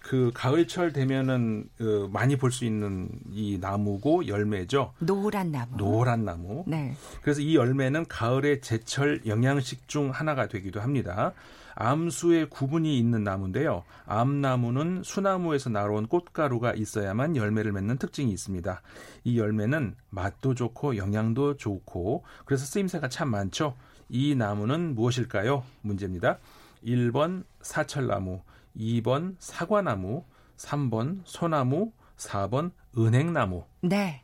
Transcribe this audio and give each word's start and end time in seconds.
그 0.00 0.30
가을철 0.34 0.92
되면은 0.92 1.64
어, 1.80 2.08
많이 2.12 2.36
볼 2.36 2.50
수 2.52 2.64
있는 2.64 3.08
이 3.32 3.58
나무고 3.60 4.26
열매죠. 4.26 4.94
노란 4.98 5.50
나무. 5.52 5.76
노란 5.76 6.24
나무. 6.24 6.64
네. 6.66 6.94
그래서 7.22 7.40
이 7.40 7.54
열매는 7.56 8.06
가을의 8.08 8.60
제철 8.60 9.22
영양식 9.26 9.88
중 9.88 10.10
하나가 10.10 10.46
되기도 10.48 10.80
합니다. 10.80 11.32
암수의 11.74 12.50
구분이 12.50 12.98
있는 12.98 13.24
나무인데요. 13.24 13.84
암나무는 14.06 15.02
수나무에서 15.04 15.70
나온 15.70 16.06
꽃가루가 16.06 16.74
있어야만 16.74 17.36
열매를 17.36 17.72
맺는 17.72 17.98
특징이 17.98 18.32
있습니다. 18.32 18.82
이 19.24 19.38
열매는 19.38 19.94
맛도 20.10 20.54
좋고 20.54 20.96
영양도 20.96 21.56
좋고 21.56 22.24
그래서 22.44 22.64
쓰임새가 22.66 23.08
참 23.08 23.30
많죠. 23.30 23.74
이 24.08 24.34
나무는 24.34 24.94
무엇일까요? 24.94 25.64
문제입니다. 25.80 26.38
1번 26.84 27.44
사철나무, 27.60 28.42
2번 28.76 29.36
사과나무, 29.38 30.24
3번 30.56 31.20
소나무, 31.24 31.92
4번 32.16 32.72
은행나무. 32.96 33.64
네. 33.80 34.21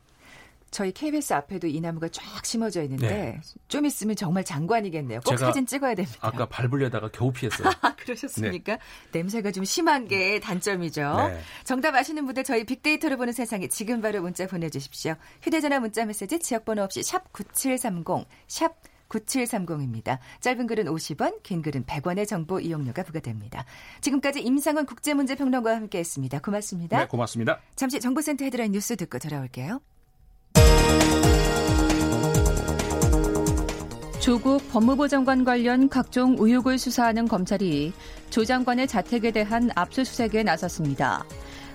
저희 0.71 0.91
KBS 0.91 1.33
앞에도 1.33 1.67
이 1.67 1.79
나무가 1.81 2.07
쫙 2.09 2.45
심어져 2.45 2.83
있는데 2.83 3.07
네. 3.07 3.41
좀 3.67 3.85
있으면 3.85 4.15
정말 4.15 4.43
장관이겠네요. 4.43 5.21
꼭 5.25 5.37
사진 5.37 5.65
찍어야 5.65 5.95
됩니다. 5.95 6.17
아까 6.21 6.45
밟으려다가 6.47 7.09
겨우 7.11 7.31
피했어요. 7.31 7.69
아, 7.81 7.95
그러셨습니까? 7.95 8.77
냄새가 9.11 9.51
좀 9.51 9.63
심한 9.63 10.07
게 10.07 10.39
단점이죠. 10.39 11.29
네. 11.29 11.39
정답 11.63 11.95
아시는 11.95 12.25
분들 12.25 12.43
저희 12.43 12.63
빅데이터를 12.65 13.17
보는 13.17 13.33
세상에 13.33 13.67
지금 13.67 14.01
바로 14.01 14.21
문자 14.21 14.47
보내주십시오. 14.47 15.15
휴대전화 15.41 15.79
문자 15.79 16.05
메시지 16.05 16.39
지역번호 16.39 16.83
없이 16.83 17.03
샵 17.03 17.31
9730, 17.33 18.27
샵 18.47 18.75
9730입니다. 19.09 20.19
짧은 20.39 20.67
글은 20.67 20.85
50원, 20.85 21.41
긴 21.43 21.61
글은 21.61 21.85
100원의 21.85 22.27
정보 22.27 22.59
이용료가 22.59 23.03
부과됩니다. 23.03 23.65
지금까지 24.01 24.41
임상원 24.41 24.85
국제문제평론가와 24.85 25.75
함께했습니다. 25.77 26.39
고맙습니다. 26.39 26.99
네, 26.99 27.07
고맙습니다. 27.07 27.59
잠시 27.75 27.99
정보센터 27.99 28.45
헤드라인 28.45 28.71
뉴스 28.71 28.95
듣고 28.95 29.17
돌아올게요. 29.19 29.81
조국 34.19 34.61
법무부 34.71 35.07
장관 35.07 35.43
관련 35.43 35.89
각종 35.89 36.35
의혹을 36.37 36.77
수사하는 36.77 37.27
검찰이 37.27 37.93
조 38.29 38.45
장관의 38.45 38.87
자택에 38.87 39.31
대한 39.31 39.71
압수수색에 39.73 40.43
나섰습니다. 40.43 41.25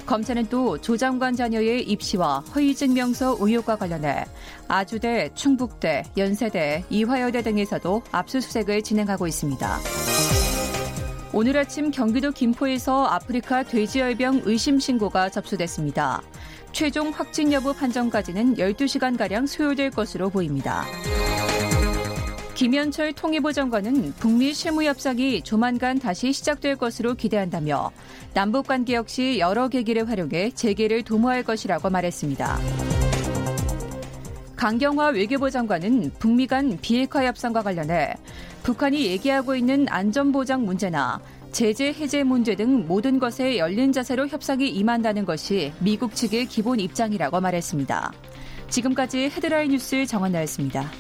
검찰은 0.07 0.47
또 0.51 0.77
조 0.79 0.97
장관 0.97 1.35
자녀의 1.35 1.83
입시와 1.89 2.41
허위증명서 2.55 3.39
의혹과 3.41 3.77
관련해 3.77 4.27
아주대, 4.69 5.31
충북대, 5.35 6.05
연세대, 6.17 6.85
이화여대 6.91 7.43
등에서도 7.43 8.03
압수수색을 8.13 8.83
진행하고 8.83 9.27
있습니다. 9.27 9.79
오늘 11.33 11.57
아침 11.57 11.91
경기도 11.91 12.31
김포에서 12.31 13.07
아프리카 13.07 13.65
돼지열병 13.65 14.43
의심 14.45 14.79
신고가 14.79 15.31
접수됐습니다. 15.31 16.23
최종 16.75 17.11
확진 17.11 17.53
여부 17.53 17.73
판정까지는 17.73 18.57
12시간가량 18.57 19.47
소요될 19.47 19.93
것으로 19.93 20.29
보입니다. 20.29 20.85
김현철 22.55 23.13
통일부 23.13 23.53
장관은 23.53 24.13
북미 24.19 24.53
실무 24.53 24.83
협상이 24.83 25.43
조만간 25.43 26.01
다시 26.01 26.33
시작될 26.33 26.75
것으로 26.75 27.15
기대한다며 27.15 27.93
남북 28.33 28.67
관계 28.67 28.95
역시 28.95 29.39
여러 29.39 29.69
계기를 29.69 30.09
활용해 30.09 30.51
재개를 30.51 31.05
도모할 31.05 31.45
것이라고 31.45 31.91
말했습니다. 31.91 32.59
강경화 34.57 35.11
외교부 35.11 35.53
장관은 35.53 36.11
북미 36.19 36.49
간 36.49 36.77
비핵화 36.81 37.25
협상과 37.25 37.63
관련해 37.63 38.15
북한이 38.65 39.07
얘기하고 39.07 39.55
있는 39.55 39.87
안전보장 39.89 40.65
문제나 40.65 41.21
제재 41.55 41.93
해제 41.93 42.25
문제 42.25 42.57
등 42.57 42.85
모든 42.89 43.21
것에 43.21 43.59
열린 43.59 43.93
자세로 43.93 44.27
협상에 44.27 44.69
임한다는 44.71 45.25
것이 45.25 45.73
미국 45.79 46.17
측의 46.17 46.47
기본 46.47 46.81
입장이라고 46.81 47.41
말했습니다. 47.41 48.13
지금까지 48.69 49.31
헤드라인 49.31 49.71
뉴스 49.71 50.05
정원나였습니다. 50.05 50.91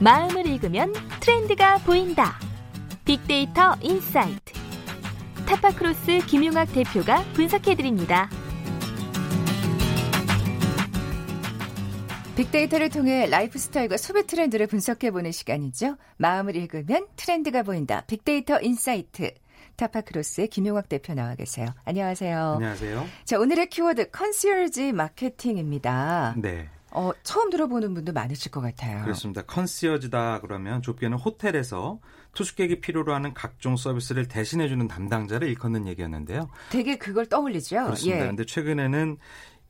마음을 0.00 0.44
읽으면 0.44 0.92
트렌드가 1.20 1.78
보인다. 1.78 2.40
빅데이터 3.04 3.76
인사이트. 3.82 4.52
타파크로스 5.46 6.26
김용학 6.26 6.72
대표가 6.72 7.22
분석해드립니다. 7.34 8.28
빅데이터를 12.36 12.88
통해 12.88 13.26
라이프 13.26 13.60
스타일과 13.60 13.96
소비 13.96 14.26
트렌드를 14.26 14.66
분석해보는 14.66 15.30
시간이죠. 15.30 15.96
마음을 16.16 16.56
읽으면 16.56 17.06
트렌드가 17.14 17.62
보인다. 17.62 18.02
빅데이터 18.08 18.60
인사이트. 18.60 19.30
타파크로스의 19.76 20.48
김용학 20.48 20.88
대표 20.88 21.14
나와 21.14 21.36
계세요. 21.36 21.68
안녕하세요. 21.84 22.54
안녕하세요. 22.54 23.06
자, 23.24 23.38
오늘의 23.38 23.68
키워드 23.68 24.10
컨시어지 24.10 24.92
마케팅입니다. 24.92 26.34
네. 26.38 26.68
어, 26.90 27.12
처음 27.24 27.50
들어보는 27.50 27.92
분도 27.94 28.12
많으실 28.12 28.50
것 28.50 28.60
같아요. 28.60 29.02
그렇습니다. 29.02 29.42
컨시어지다 29.42 30.40
그러면 30.40 30.80
좁게는 30.82 31.18
호텔에서 31.18 31.98
투숙객이 32.34 32.80
필요로 32.80 33.14
하는 33.14 33.34
각종 33.34 33.76
서비스를 33.76 34.26
대신해주는 34.26 34.86
담당자를 34.86 35.48
일컫는 35.48 35.86
얘기였는데요. 35.88 36.48
되게 36.70 36.96
그걸 36.96 37.26
떠올리죠. 37.26 37.84
그렇습니다. 37.84 38.16
예. 38.16 38.20
그런데 38.20 38.44
최근에는 38.44 39.18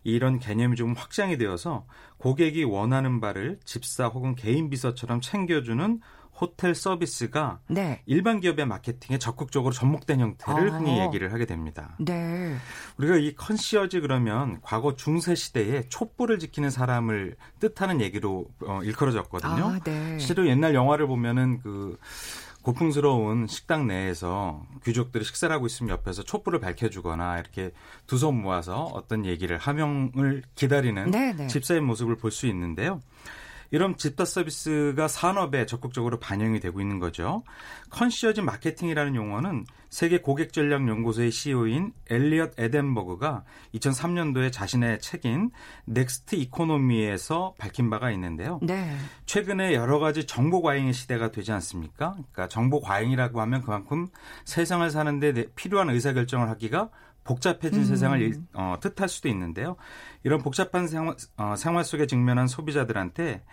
이런 0.04 0.38
개념이 0.38 0.76
좀 0.76 0.92
확장이 0.92 1.36
되어서 1.36 1.86
고객이 2.18 2.64
원하는 2.64 3.20
바를 3.20 3.58
집사 3.64 4.06
혹은 4.06 4.34
개인 4.34 4.70
비서처럼 4.70 5.20
챙겨주는 5.20 6.00
호텔 6.40 6.74
서비스가 6.74 7.60
네. 7.68 8.02
일반 8.06 8.40
기업의 8.40 8.66
마케팅에 8.66 9.18
적극적으로 9.18 9.72
접목된 9.72 10.20
형태를 10.20 10.70
아. 10.72 10.78
흔히 10.78 10.98
얘기를 11.00 11.32
하게 11.32 11.46
됩니다. 11.46 11.96
네. 11.98 12.56
우리가 12.96 13.16
이 13.16 13.34
컨시어지 13.34 14.00
그러면 14.00 14.60
과거 14.60 14.96
중세 14.96 15.34
시대에 15.34 15.88
촛불을 15.88 16.40
지키는 16.40 16.70
사람을 16.70 17.36
뜻하는 17.60 18.00
얘기로 18.00 18.46
어, 18.66 18.80
일컬어졌거든요. 18.82 19.64
아, 19.64 19.78
네. 19.78 20.18
실제로 20.18 20.48
옛날 20.48 20.74
영화를 20.74 21.06
보면은 21.06 21.60
그 21.60 21.96
고풍스러운 22.64 23.46
식당 23.46 23.86
내에서 23.86 24.64
귀족들이 24.84 25.22
식사를 25.24 25.54
하고 25.54 25.66
있으면 25.66 25.90
옆에서 25.90 26.22
촛불을 26.24 26.60
밝혀주거나 26.60 27.38
이렇게 27.38 27.70
두 28.06 28.16
손 28.16 28.40
모아서 28.40 28.84
어떤 28.94 29.26
얘기를 29.26 29.58
하명을 29.58 30.42
기다리는 30.54 31.10
네네. 31.10 31.32
네. 31.34 31.46
집사의 31.46 31.80
모습을 31.82 32.16
볼 32.16 32.30
수 32.32 32.46
있는데요. 32.46 33.00
이런 33.70 33.96
집다 33.96 34.24
서비스가 34.24 35.08
산업에 35.08 35.66
적극적으로 35.66 36.18
반영이 36.20 36.60
되고 36.60 36.80
있는 36.80 36.98
거죠. 37.00 37.42
컨시어지 37.90 38.40
마케팅이라는 38.40 39.14
용어는 39.14 39.66
세계 39.94 40.18
고객 40.18 40.52
전략 40.52 40.88
연구소의 40.88 41.30
CEO인 41.30 41.92
엘리엇 42.10 42.58
에덴버그가 42.58 43.44
2003년도에 43.74 44.50
자신의 44.50 44.98
책인 44.98 45.52
넥스트 45.84 46.34
이코노미에서 46.34 47.54
밝힌 47.58 47.90
바가 47.90 48.10
있는데요. 48.10 48.58
네. 48.60 48.92
최근에 49.26 49.72
여러 49.72 50.00
가지 50.00 50.26
정보 50.26 50.62
과잉의 50.62 50.94
시대가 50.94 51.30
되지 51.30 51.52
않습니까? 51.52 52.10
그러니까 52.14 52.48
정보 52.48 52.80
과잉이라고 52.80 53.40
하면 53.40 53.62
그만큼 53.62 54.08
세상을 54.44 54.90
사는데 54.90 55.32
필요한 55.54 55.90
의사결정을 55.90 56.48
하기가 56.48 56.90
복잡해진 57.22 57.82
음. 57.82 57.84
세상을 57.84 58.32
어, 58.54 58.74
뜻할 58.80 59.08
수도 59.08 59.28
있는데요. 59.28 59.76
이런 60.24 60.40
복잡한 60.42 60.88
생활, 60.88 61.14
어, 61.36 61.54
생활 61.56 61.84
속에 61.84 62.08
직면한 62.08 62.48
소비자들한테 62.48 63.44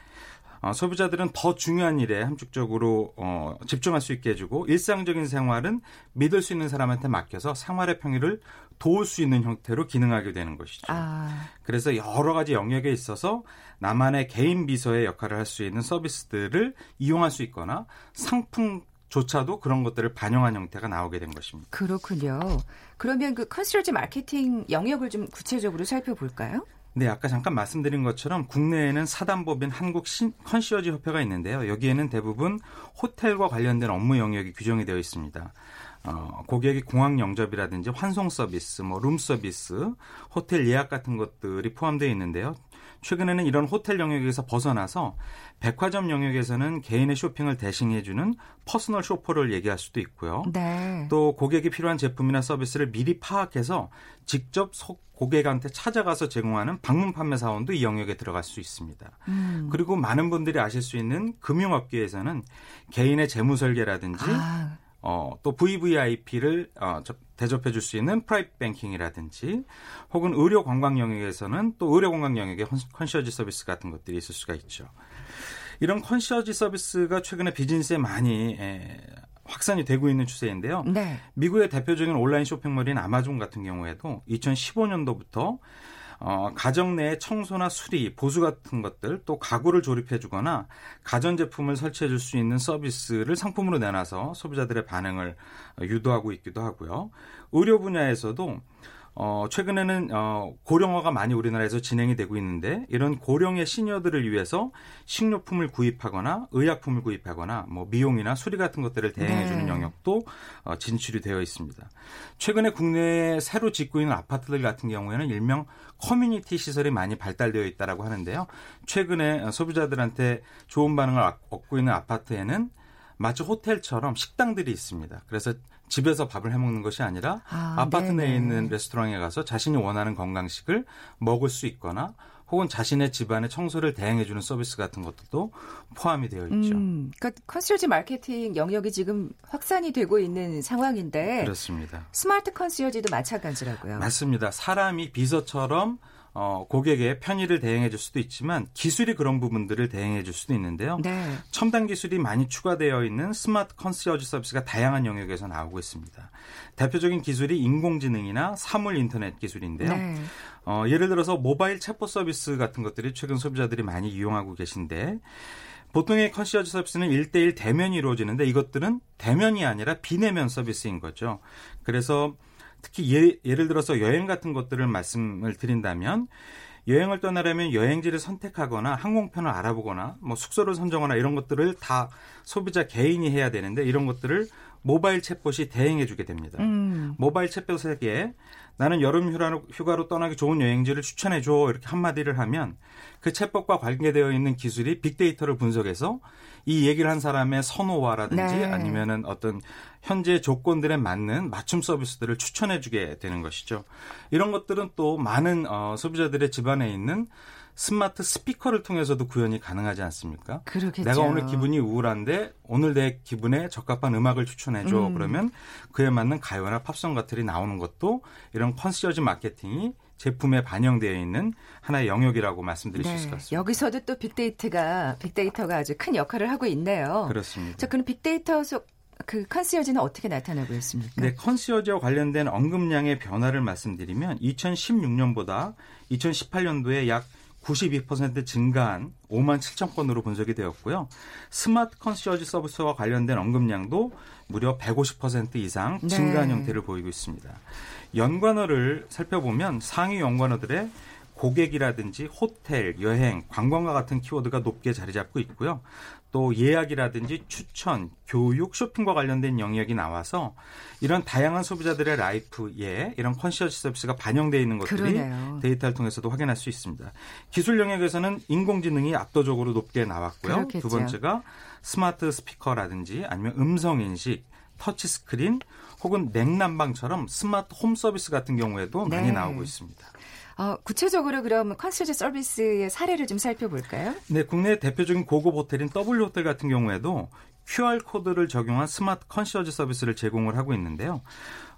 어, 0.62 0.74
소비자들은 0.74 1.30
더 1.34 1.56
중요한 1.56 2.00
일에 2.00 2.22
함축적으로 2.22 3.14
어, 3.18 3.56
집중할 3.68 4.00
수 4.00 4.14
있게 4.14 4.32
해주고 4.32 4.68
일상적인 4.68 5.26
생활은 5.26 5.82
믿을 6.14 6.42
수 6.42 6.54
있는 6.54 6.70
사람한테 6.70 7.08
맡겨서 7.08 7.54
생활의 7.56 8.00
편의를 8.00 8.42
도울 8.80 9.06
수 9.06 9.22
있는 9.22 9.44
형태로 9.44 9.88
기능하게 9.88 10.32
되는 10.32 10.58
것이죠. 10.58 10.88
아. 10.90 11.48
그래서 11.64 11.96
여러 11.96 12.34
가지 12.34 12.54
영역에 12.54 12.92
있어서 12.92 13.44
나만의 13.80 14.28
개인 14.28 14.66
비서의 14.66 15.06
역할을 15.06 15.38
할 15.38 15.46
수 15.46 15.64
있는 15.64 15.82
서비스들을 15.82 16.74
이용할 17.00 17.30
수 17.32 17.44
있거나 17.44 17.86
상품 18.14 18.82
조차도 19.10 19.60
그런 19.60 19.84
것들을 19.84 20.14
반영한 20.14 20.56
형태가 20.56 20.88
나오게 20.88 21.20
된 21.20 21.32
것입니다. 21.32 21.70
그렇군요. 21.72 22.40
그러면 22.96 23.36
그 23.36 23.46
컨시러지 23.46 23.92
마케팅 23.92 24.66
영역을 24.70 25.10
좀 25.10 25.28
구체적으로 25.28 25.84
살펴볼까요? 25.84 26.66
네, 26.94 27.08
아까 27.08 27.30
잠깐 27.30 27.56
말씀드린 27.56 28.04
것처럼 28.04 28.48
국내에는 28.48 29.06
사단법인 29.06 29.70
한국 29.70 30.06
컨시어지 30.44 30.90
협회가 30.90 31.22
있는데요. 31.22 31.68
여기에는 31.70 32.10
대부분 32.10 32.60
호텔과 33.02 33.48
관련된 33.48 33.90
업무 33.90 34.18
영역이 34.18 34.52
규정이 34.52 34.84
되어 34.86 34.98
있습니다. 34.98 35.54
어, 36.04 36.44
고객이 36.48 36.82
공항 36.82 37.20
영접이라든지 37.20 37.92
환송 37.92 38.30
서비스, 38.30 38.82
뭐 38.82 39.00
룸 39.00 39.18
서비스, 39.18 39.94
호텔 40.36 40.68
예약 40.68 40.90
같은 40.90 41.16
것들이 41.16 41.74
포함되어 41.74 42.10
있는데요. 42.10 42.56
최근에는 43.02 43.46
이런 43.46 43.66
호텔 43.66 44.00
영역에서 44.00 44.46
벗어나서 44.46 45.16
백화점 45.60 46.10
영역에서는 46.10 46.82
개인의 46.82 47.16
쇼핑을 47.16 47.58
대신해주는 47.58 48.36
personal 48.66 49.04
shopper를 49.04 49.54
얘기할 49.54 49.78
수도 49.78 50.00
있고요. 50.00 50.44
네. 50.54 51.08
또 51.10 51.36
고객이 51.36 51.70
필요한 51.70 51.98
제품이나 51.98 52.42
서비스를 52.42 52.92
미리 52.92 53.20
파악해서 53.20 53.90
직접 54.26 54.72
고객한테 55.14 55.70
찾아가서 55.70 56.30
제공하는 56.30 56.80
방문 56.82 57.14
판매 57.14 57.38
사원도 57.38 57.74
이 57.74 57.84
영역에 57.84 58.18
들어갈 58.18 58.44
수 58.44 58.60
있습니다. 58.60 59.08
음. 59.28 59.70
그리고 59.72 59.96
많은 59.96 60.32
분들이 60.32 60.60
아실 60.60 60.82
수 60.82 60.98
있는 60.98 61.34
금융업계에서는 61.40 62.42
개인의 62.92 63.28
재무 63.28 63.56
설계라든지 63.56 64.24
아. 64.30 64.78
어, 65.02 65.34
또 65.42 65.56
VVIP를 65.56 66.72
어, 66.80 67.02
대접해 67.36 67.72
줄 67.72 67.82
수 67.82 67.98
있는 67.98 68.26
private 68.26 68.60
banking이라든지 68.60 69.64
혹은 70.14 70.34
의료 70.36 70.64
관광 70.64 71.00
영역에서는 71.00 71.74
또 71.80 71.96
의료 71.96 72.12
관광 72.12 72.38
영역에 72.38 72.66
컨시어지 72.94 73.32
서비스 73.32 73.66
같은 73.66 73.90
것들이 73.90 74.18
있을 74.18 74.36
수가 74.36 74.54
있죠. 74.56 74.88
이런 75.80 76.02
컨시어지 76.02 76.54
서비스가 76.54 77.24
최근에 77.24 77.54
비즈니스에 77.54 77.98
많이 77.98 78.56
에, 78.60 79.00
확산이 79.44 79.84
되고 79.84 80.08
있는 80.08 80.28
추세인데요. 80.28 80.84
네. 80.84 81.18
미국의 81.34 81.70
대표적인 81.70 82.16
온라인 82.16 82.46
쇼핑몰인 82.46 83.00
아마존 83.00 83.40
같은 83.40 83.64
경우에도 83.64 84.22
2015년도부터 84.30 85.58
어, 86.24 86.52
가정 86.54 86.96
내 86.96 87.18
청소나 87.18 87.68
수리, 87.68 88.16
보수 88.16 88.42
같은 88.42 88.84
것들, 88.84 89.24
또 89.26 89.40
가구를 89.40 89.82
조립해주거나 89.82 90.68
가전제품을 91.04 91.76
설치해줄 91.76 92.20
수 92.20 92.38
있는 92.38 92.60
서비스를 92.60 93.36
상품으로 93.36 93.80
내놔서 93.80 94.36
소비자들의 94.36 94.86
반응을 94.86 95.36
유도하고 95.82 96.32
있기도 96.34 96.62
하고요. 96.62 97.10
의료 97.52 97.80
분야에서도 97.80 98.62
어, 99.14 99.48
최근에는 99.50 100.10
어, 100.14 100.54
고령화가 100.64 101.12
많이 101.12 101.34
우리나라에서 101.34 101.82
진행이 101.82 102.16
되고 102.16 102.38
있는데 102.38 102.86
이런 102.88 103.18
고령의 103.20 103.66
시니어들을 103.66 104.32
위해서 104.32 104.72
식료품을 105.06 105.68
구입하거나 105.68 106.48
의약품을 106.52 107.04
구입하거나 107.04 107.66
뭐 107.68 107.88
미용이나 107.90 108.36
수리 108.36 108.58
같은 108.58 108.82
것들을 108.82 109.12
대행해주는 109.12 109.66
네. 109.66 109.70
영역도 109.70 110.22
어, 110.64 110.78
진출이 110.78 111.22
되어 111.22 111.42
있습니다. 111.42 111.90
최근에 112.38 112.72
국내에 112.72 113.40
새로 113.42 113.72
짓고 113.72 114.00
있는 114.00 114.14
아파트들 114.16 114.62
같은 114.62 114.88
경우에는 114.90 115.28
일명 115.28 115.66
커뮤니티 115.98 116.58
시설이 116.58 116.90
많이 116.90 117.18
발달되어 117.18 117.66
있다라고 117.66 118.04
하는데요. 118.04 118.48
최근에 118.86 119.52
소비자들한테 119.52 120.42
좋은 120.68 120.96
반응을 120.96 121.22
얻고 121.50 121.78
있는 121.78 121.94
아파트에는 121.94 122.70
마치 123.22 123.44
호텔처럼 123.44 124.16
식당들이 124.16 124.72
있습니다. 124.72 125.22
그래서 125.28 125.54
집에서 125.88 126.28
밥을 126.28 126.52
해 126.52 126.58
먹는 126.58 126.82
것이 126.82 127.04
아니라 127.04 127.42
아파트 127.50 128.12
내에 128.12 128.36
있는 128.36 128.68
레스토랑에 128.70 129.18
가서 129.20 129.46
자신이 129.46 129.78
원하는 129.78 130.16
건강식을 130.16 130.86
먹을 131.20 131.50
수 131.50 131.68
있거나 131.68 132.14
혹은 132.50 132.68
자신의 132.68 133.12
집안의 133.14 133.50
청소를 133.50 133.94
대행해주는 133.94 134.42
서비스 134.42 134.76
같은 134.76 135.04
것들도 135.04 135.52
포함이 135.96 136.28
되어 136.30 136.48
있죠. 136.48 136.76
음, 136.76 137.12
그러니까 137.18 137.42
컨시어지 137.48 137.88
마케팅 137.88 138.56
영역이 138.56 138.92
지금 138.92 139.30
확산이 139.44 139.92
되고 139.92 140.20
있는 140.20 140.62
상황인데 140.62 141.44
그렇습니다. 141.44 142.08
스마트 142.12 142.52
컨시어지도 142.52 143.10
마찬가지라고요. 143.10 144.00
맞습니다. 144.00 144.52
사람이 144.52 145.12
비서처럼 145.12 146.00
어, 146.34 146.66
고객의 146.70 147.20
편의를 147.20 147.60
대행해 147.60 147.90
줄 147.90 148.00
수도 148.00 148.20
있지만 148.20 148.66
기술이 148.74 149.16
그런 149.16 149.42
부분들을 149.42 149.90
대행해 149.90 150.24
줄 150.24 150.34
수도 150.34 150.54
있는데요. 150.54 150.98
네. 151.04 151.36
첨단 151.52 151.88
기술이 151.88 152.20
많이 152.20 152.48
추가되어 152.48 153.04
있는 153.04 153.34
스마트 153.34 153.76
컨시어지 153.76 154.26
서비스가 154.26 154.64
다양한 154.64 155.06
영역에서 155.06 155.48
나오고 155.48 155.80
있습니다. 155.80 156.32
대표적인 156.78 157.22
기술이 157.22 157.60
인공지능이나 157.60 158.56
사물 158.56 158.98
인터넷 158.98 159.38
기술인데요. 159.40 159.90
네. 159.90 160.16
어, 160.66 160.86
예를 160.88 161.10
들어서 161.10 161.36
모바일 161.36 161.80
챗봇 161.80 162.08
서비스 162.08 162.56
같은 162.56 162.82
것들이 162.84 163.14
최근 163.14 163.36
소비자들이 163.36 163.84
많이 163.84 164.10
이용하고 164.10 164.56
계신데 164.56 165.20
보통의 165.92 166.32
컨시어지 166.32 166.72
서비스는 166.72 167.10
1대1 167.10 167.58
대면이 167.58 167.98
이루어지는데 167.98 168.46
이것들은 168.46 169.02
대면이 169.18 169.66
아니라 169.66 169.96
비내면 169.96 170.48
서비스인 170.48 171.02
거죠. 171.02 171.40
그래서 171.84 172.36
특히 172.82 173.16
예, 173.16 173.38
예를 173.46 173.68
들어서 173.68 174.00
여행 174.00 174.26
같은 174.26 174.54
것들을 174.54 174.86
말씀을 174.88 175.56
드린다면 175.56 176.28
여행을 176.88 177.20
떠나려면 177.20 177.74
여행지를 177.74 178.20
선택하거나 178.20 178.96
항공편을 178.96 179.50
알아보거나 179.50 180.18
뭐 180.20 180.36
숙소를 180.36 180.74
선정하거나 180.74 181.16
이런 181.16 181.36
것들을 181.36 181.76
다 181.76 182.10
소비자 182.44 182.88
개인이 182.88 183.30
해야 183.30 183.52
되는데 183.52 183.84
이런 183.84 184.06
것들을 184.08 184.48
모바일 184.82 185.22
챗봇이 185.22 185.72
대행해 185.72 186.06
주게 186.08 186.26
됩니다. 186.26 186.58
음. 186.60 187.14
모바일 187.18 187.50
챗봇에게 187.50 188.34
나는 188.78 189.02
여름 189.02 189.32
휴가로, 189.32 189.64
휴가로 189.72 190.08
떠나기 190.08 190.36
좋은 190.36 190.60
여행지를 190.60 191.04
추천해 191.04 191.42
줘 191.42 191.68
이렇게 191.70 191.88
한마디를 191.88 192.40
하면 192.40 192.78
그 193.20 193.32
챗봇과 193.32 193.80
관계되어 193.80 194.32
있는 194.32 194.56
기술이 194.56 195.02
빅데이터를 195.02 195.56
분석해서 195.56 196.20
이 196.66 196.88
얘기를 196.88 197.10
한 197.10 197.20
사람의 197.20 197.64
선호와라든지 197.64 198.56
네. 198.56 198.66
아니면은 198.66 199.26
어떤 199.26 199.62
현재 200.02 200.42
조건들에 200.42 200.98
맞는 200.98 201.50
맞춤 201.50 201.82
서비스들을 201.82 202.38
추천해주게 202.38 203.20
되는 203.20 203.42
것이죠. 203.42 203.84
이런 204.32 204.52
것들은 204.52 204.92
또 204.96 205.18
많은 205.18 205.66
어, 205.68 205.96
소비자들의 205.98 206.52
집안에 206.52 206.92
있는 206.92 207.28
스마트 207.76 208.22
스피커를 208.22 208.84
통해서도 208.84 209.28
구현이 209.28 209.60
가능하지 209.60 210.02
않습니까? 210.04 210.62
그렇겠죠. 210.66 211.08
내가 211.08 211.22
오늘 211.22 211.46
기분이 211.46 211.80
우울한데 211.80 212.54
오늘 212.64 212.94
내 212.94 213.20
기분에 213.24 213.70
적합한 213.70 214.14
음악을 214.14 214.46
추천해 214.46 214.86
줘. 214.86 215.08
음. 215.08 215.14
그러면 215.14 215.52
그에 215.92 216.10
맞는 216.10 216.42
가요나 216.42 216.84
팝송 216.84 217.14
같들이 217.14 217.44
나오는 217.44 217.78
것도 217.78 218.22
이런 218.54 218.76
컨시어지 218.76 219.22
마케팅이 219.22 219.94
제품에 220.22 220.64
반영되어 220.64 221.16
있는 221.16 221.52
하나의 221.82 222.08
영역이라고 222.08 222.62
말씀드릴 222.62 223.04
네. 223.04 223.10
수 223.10 223.16
있을 223.16 223.30
것 223.32 223.38
같습니다. 223.38 223.60
여기서도 223.60 224.02
또 224.02 224.20
빅데이터가 224.20 225.16
빅데이터가 225.18 225.78
아주 225.78 225.96
큰 225.98 226.16
역할을 226.16 226.48
하고 226.52 226.68
있네요. 226.68 227.26
그렇습니다. 227.28 227.78
자, 227.78 227.88
그럼 227.88 228.06
빅데이터 228.06 228.64
속 228.64 228.88
그 229.26 229.46
컨시어지는 229.48 230.02
어떻게 230.02 230.28
나타나고 230.28 230.74
있습니까? 230.76 231.22
네, 231.22 231.34
컨시어지와 231.34 232.00
관련된 232.00 232.48
언급량의 232.48 233.20
변화를 233.20 233.62
말씀드리면 233.62 234.40
2016년보다 234.40 235.76
2018년도에 236.12 237.08
약 237.08 237.26
92% 237.64 238.46
증가한 238.46 239.14
5만 239.30 239.60
7천 239.60 239.96
건으로 239.96 240.22
분석이 240.22 240.54
되었고요. 240.56 241.08
스마트 241.50 241.98
컨시어지 241.98 242.46
서비스와 242.46 242.96
관련된 242.96 243.38
언급량도 243.38 244.12
무려 244.48 244.78
150% 244.78 245.56
이상 245.56 246.00
증가한 246.00 246.48
네. 246.48 246.54
형태를 246.54 246.82
보이고 246.82 247.08
있습니다. 247.08 247.50
연관어를 248.16 249.06
살펴보면 249.10 249.80
상위 249.80 250.20
연관어들의 250.20 250.90
고객이라든지 251.36 252.26
호텔, 252.26 253.02
여행, 253.02 253.44
관광과 253.48 253.94
같은 253.94 254.22
키워드가 254.22 254.60
높게 254.60 254.94
자리 254.94 255.12
잡고 255.12 255.40
있고요. 255.40 255.82
또 256.32 256.56
예약이라든지 256.56 257.46
추천, 257.48 258.10
교육, 258.28 258.76
쇼핑과 258.76 259.14
관련된 259.14 259.60
영역이 259.60 259.94
나와서 259.94 260.56
이런 261.02 261.24
다양한 261.24 261.64
소비자들의 261.64 262.16
라이프에 262.16 263.16
이런 263.18 263.34
컨시어지 263.34 263.82
서비스가 263.82 264.16
반영되어 264.16 264.60
있는 264.60 264.78
것들이 264.78 265.14
그러네요. 265.14 265.60
데이터를 265.62 265.94
통해서도 265.94 266.30
확인할 266.30 266.56
수 266.56 266.70
있습니다. 266.70 267.12
기술 267.50 267.80
영역에서는 267.80 268.40
인공지능이 268.48 269.16
압도적으로 269.16 269.74
높게 269.74 270.06
나왔고요. 270.06 270.56
그렇겠죠. 270.56 270.88
두 270.88 270.96
번째가 270.96 271.44
스마트 271.82 272.32
스피커라든지 272.32 273.26
아니면 273.28 273.54
음성 273.58 274.00
인식, 274.00 274.46
터치 274.78 275.08
스크린 275.08 275.60
혹은 276.02 276.30
냉난방처럼 276.32 277.28
스마트 277.28 277.76
홈 277.76 277.96
서비스 277.96 278.32
같은 278.32 278.58
경우에도 278.58 279.08
네. 279.08 279.18
많이 279.18 279.32
나오고 279.32 279.64
있습니다. 279.64 280.08
어, 280.62 280.78
구체적으로 280.84 281.42
그럼 281.42 281.76
컨시어지 281.76 282.14
서비스의 282.14 282.92
사례를 282.92 283.26
좀 283.26 283.40
살펴볼까요? 283.40 284.14
네, 284.28 284.44
국내 284.44 284.78
대표적인 284.78 285.26
고급 285.26 285.56
호텔인 285.56 285.90
W 285.90 286.24
호텔 286.24 286.44
같은 286.44 286.70
경우에도 286.70 287.30
QR 287.66 287.98
코드를 288.06 288.48
적용한 288.48 288.86
스마트 288.86 289.26
컨시어지 289.28 289.72
서비스를 289.72 290.16
제공을 290.16 290.58
하고 290.58 290.76
있는데요. 290.76 291.22